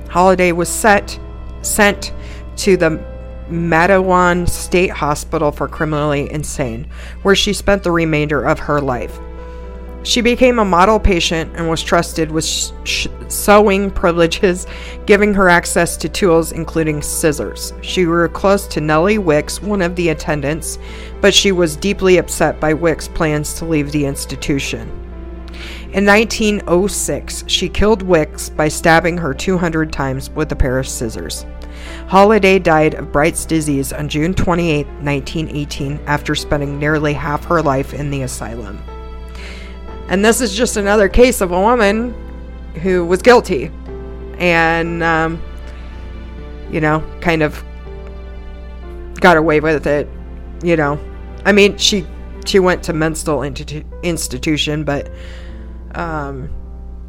Holliday 0.09 0.53
was 0.53 0.69
set, 0.69 1.19
sent 1.61 2.13
to 2.55 2.77
the 2.77 3.03
Matteawan 3.49 4.47
State 4.47 4.91
Hospital 4.91 5.51
for 5.51 5.67
Criminally 5.67 6.31
Insane, 6.31 6.87
where 7.23 7.35
she 7.35 7.51
spent 7.51 7.83
the 7.83 7.91
remainder 7.91 8.41
of 8.41 8.57
her 8.59 8.79
life. 8.79 9.19
She 10.03 10.21
became 10.21 10.57
a 10.57 10.65
model 10.65 10.99
patient 10.99 11.51
and 11.55 11.69
was 11.69 11.83
trusted 11.83 12.31
with 12.31 12.43
sh- 12.83 13.07
sewing 13.27 13.91
privileges, 13.91 14.65
giving 15.05 15.33
her 15.35 15.47
access 15.47 15.95
to 15.97 16.09
tools 16.09 16.51
including 16.51 17.03
scissors. 17.03 17.73
She 17.81 18.03
grew 18.03 18.27
close 18.27 18.65
to 18.67 18.81
Nellie 18.81 19.19
Wicks, 19.19 19.61
one 19.61 19.81
of 19.81 19.95
the 19.95 20.09
attendants, 20.09 20.79
but 21.21 21.33
she 21.33 21.51
was 21.51 21.75
deeply 21.75 22.17
upset 22.17 22.59
by 22.59 22.73
Wicks' 22.73 23.07
plans 23.07 23.53
to 23.55 23.65
leave 23.65 23.91
the 23.91 24.05
institution. 24.05 24.89
In 25.93 26.05
1906, 26.05 27.43
she 27.47 27.69
killed 27.69 28.01
Wicks 28.01 28.49
by 28.49 28.69
stabbing 28.69 29.17
her 29.17 29.33
200 29.33 29.93
times 29.93 30.31
with 30.31 30.51
a 30.51 30.55
pair 30.55 30.79
of 30.79 30.87
scissors. 30.87 31.45
Holliday 32.07 32.59
died 32.59 32.95
of 32.95 33.11
Bright's 33.11 33.45
disease 33.45 33.93
on 33.93 34.09
June 34.09 34.33
28, 34.33 34.87
1918, 34.87 35.99
after 36.07 36.33
spending 36.33 36.79
nearly 36.79 37.13
half 37.13 37.45
her 37.45 37.61
life 37.61 37.93
in 37.93 38.09
the 38.09 38.23
asylum. 38.23 38.81
And 40.07 40.23
this 40.23 40.41
is 40.41 40.53
just 40.53 40.77
another 40.77 41.07
case 41.07 41.41
of 41.41 41.51
a 41.51 41.59
woman 41.59 42.13
who 42.81 43.05
was 43.05 43.21
guilty 43.21 43.71
and, 44.37 45.01
um, 45.03 45.41
you 46.71 46.81
know, 46.81 47.03
kind 47.21 47.43
of 47.43 47.63
got 49.19 49.37
away 49.37 49.59
with 49.59 49.87
it. 49.87 50.09
You 50.63 50.75
know, 50.75 50.99
I 51.45 51.51
mean, 51.51 51.77
she 51.77 52.05
she 52.45 52.59
went 52.59 52.83
to 52.83 52.93
mental 52.93 53.39
institu- 53.39 53.85
institution, 54.03 54.83
but 54.83 55.11
um, 55.95 56.49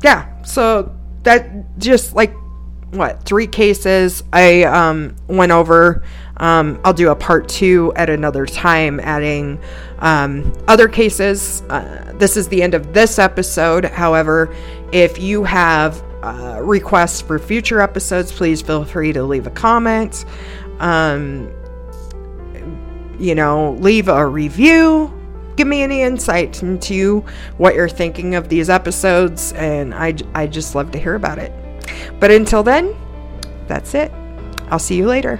yeah. 0.03 0.43
So 0.43 0.95
that 1.23 1.79
just 1.79 2.15
like 2.15 2.35
what 2.91 3.25
three 3.25 3.47
cases 3.47 4.23
I 4.33 4.65
um, 4.65 5.17
went 5.27 5.53
over. 5.53 6.03
Um, 6.39 6.81
I'll 6.85 6.93
do 6.93 7.11
a 7.11 7.17
part 7.17 7.49
two 7.49 7.93
at 7.95 8.11
another 8.11 8.47
time, 8.47 9.01
adding 9.01 9.61
um, 9.99 10.53
other 10.67 10.89
cases. 10.89 11.63
Uh, 11.69 12.13
this 12.17 12.37
is 12.37 12.49
the 12.49 12.63
end 12.63 12.75
of 12.75 12.93
this 12.93 13.19
episode. 13.19 13.85
However, 13.85 14.55
if 14.93 15.19
you 15.19 15.45
have 15.45 16.03
uh, 16.23 16.61
requests 16.63 17.21
for 17.21 17.39
future 17.39 17.81
episodes, 17.81 18.33
please 18.33 18.63
feel 18.63 18.85
free 18.85 19.13
to 19.13 19.23
leave 19.23 19.47
a 19.47 19.51
comment. 19.51 20.25
Um, 20.79 21.53
you 23.19 23.35
know, 23.35 23.75
leave 23.75 24.09
a 24.09 24.27
review. 24.27 25.13
Give 25.57 25.69
me 25.69 25.83
any 25.83 26.03
insight 26.03 26.63
into 26.63 27.25
what 27.59 27.75
you're 27.75 27.89
thinking 27.89 28.35
of 28.35 28.49
these 28.49 28.71
episodes, 28.71 29.53
and 29.53 29.95
I, 29.95 30.17
I 30.35 30.47
just 30.47 30.75
love 30.75 30.91
to 30.93 30.99
hear 30.99 31.15
about 31.15 31.39
it. 31.39 31.53
But 32.19 32.31
until 32.31 32.63
then, 32.63 32.97
that's 33.67 33.95
it. 33.95 34.11
I'll 34.71 34.79
see 34.79 34.97
you 34.97 35.07
later. 35.07 35.39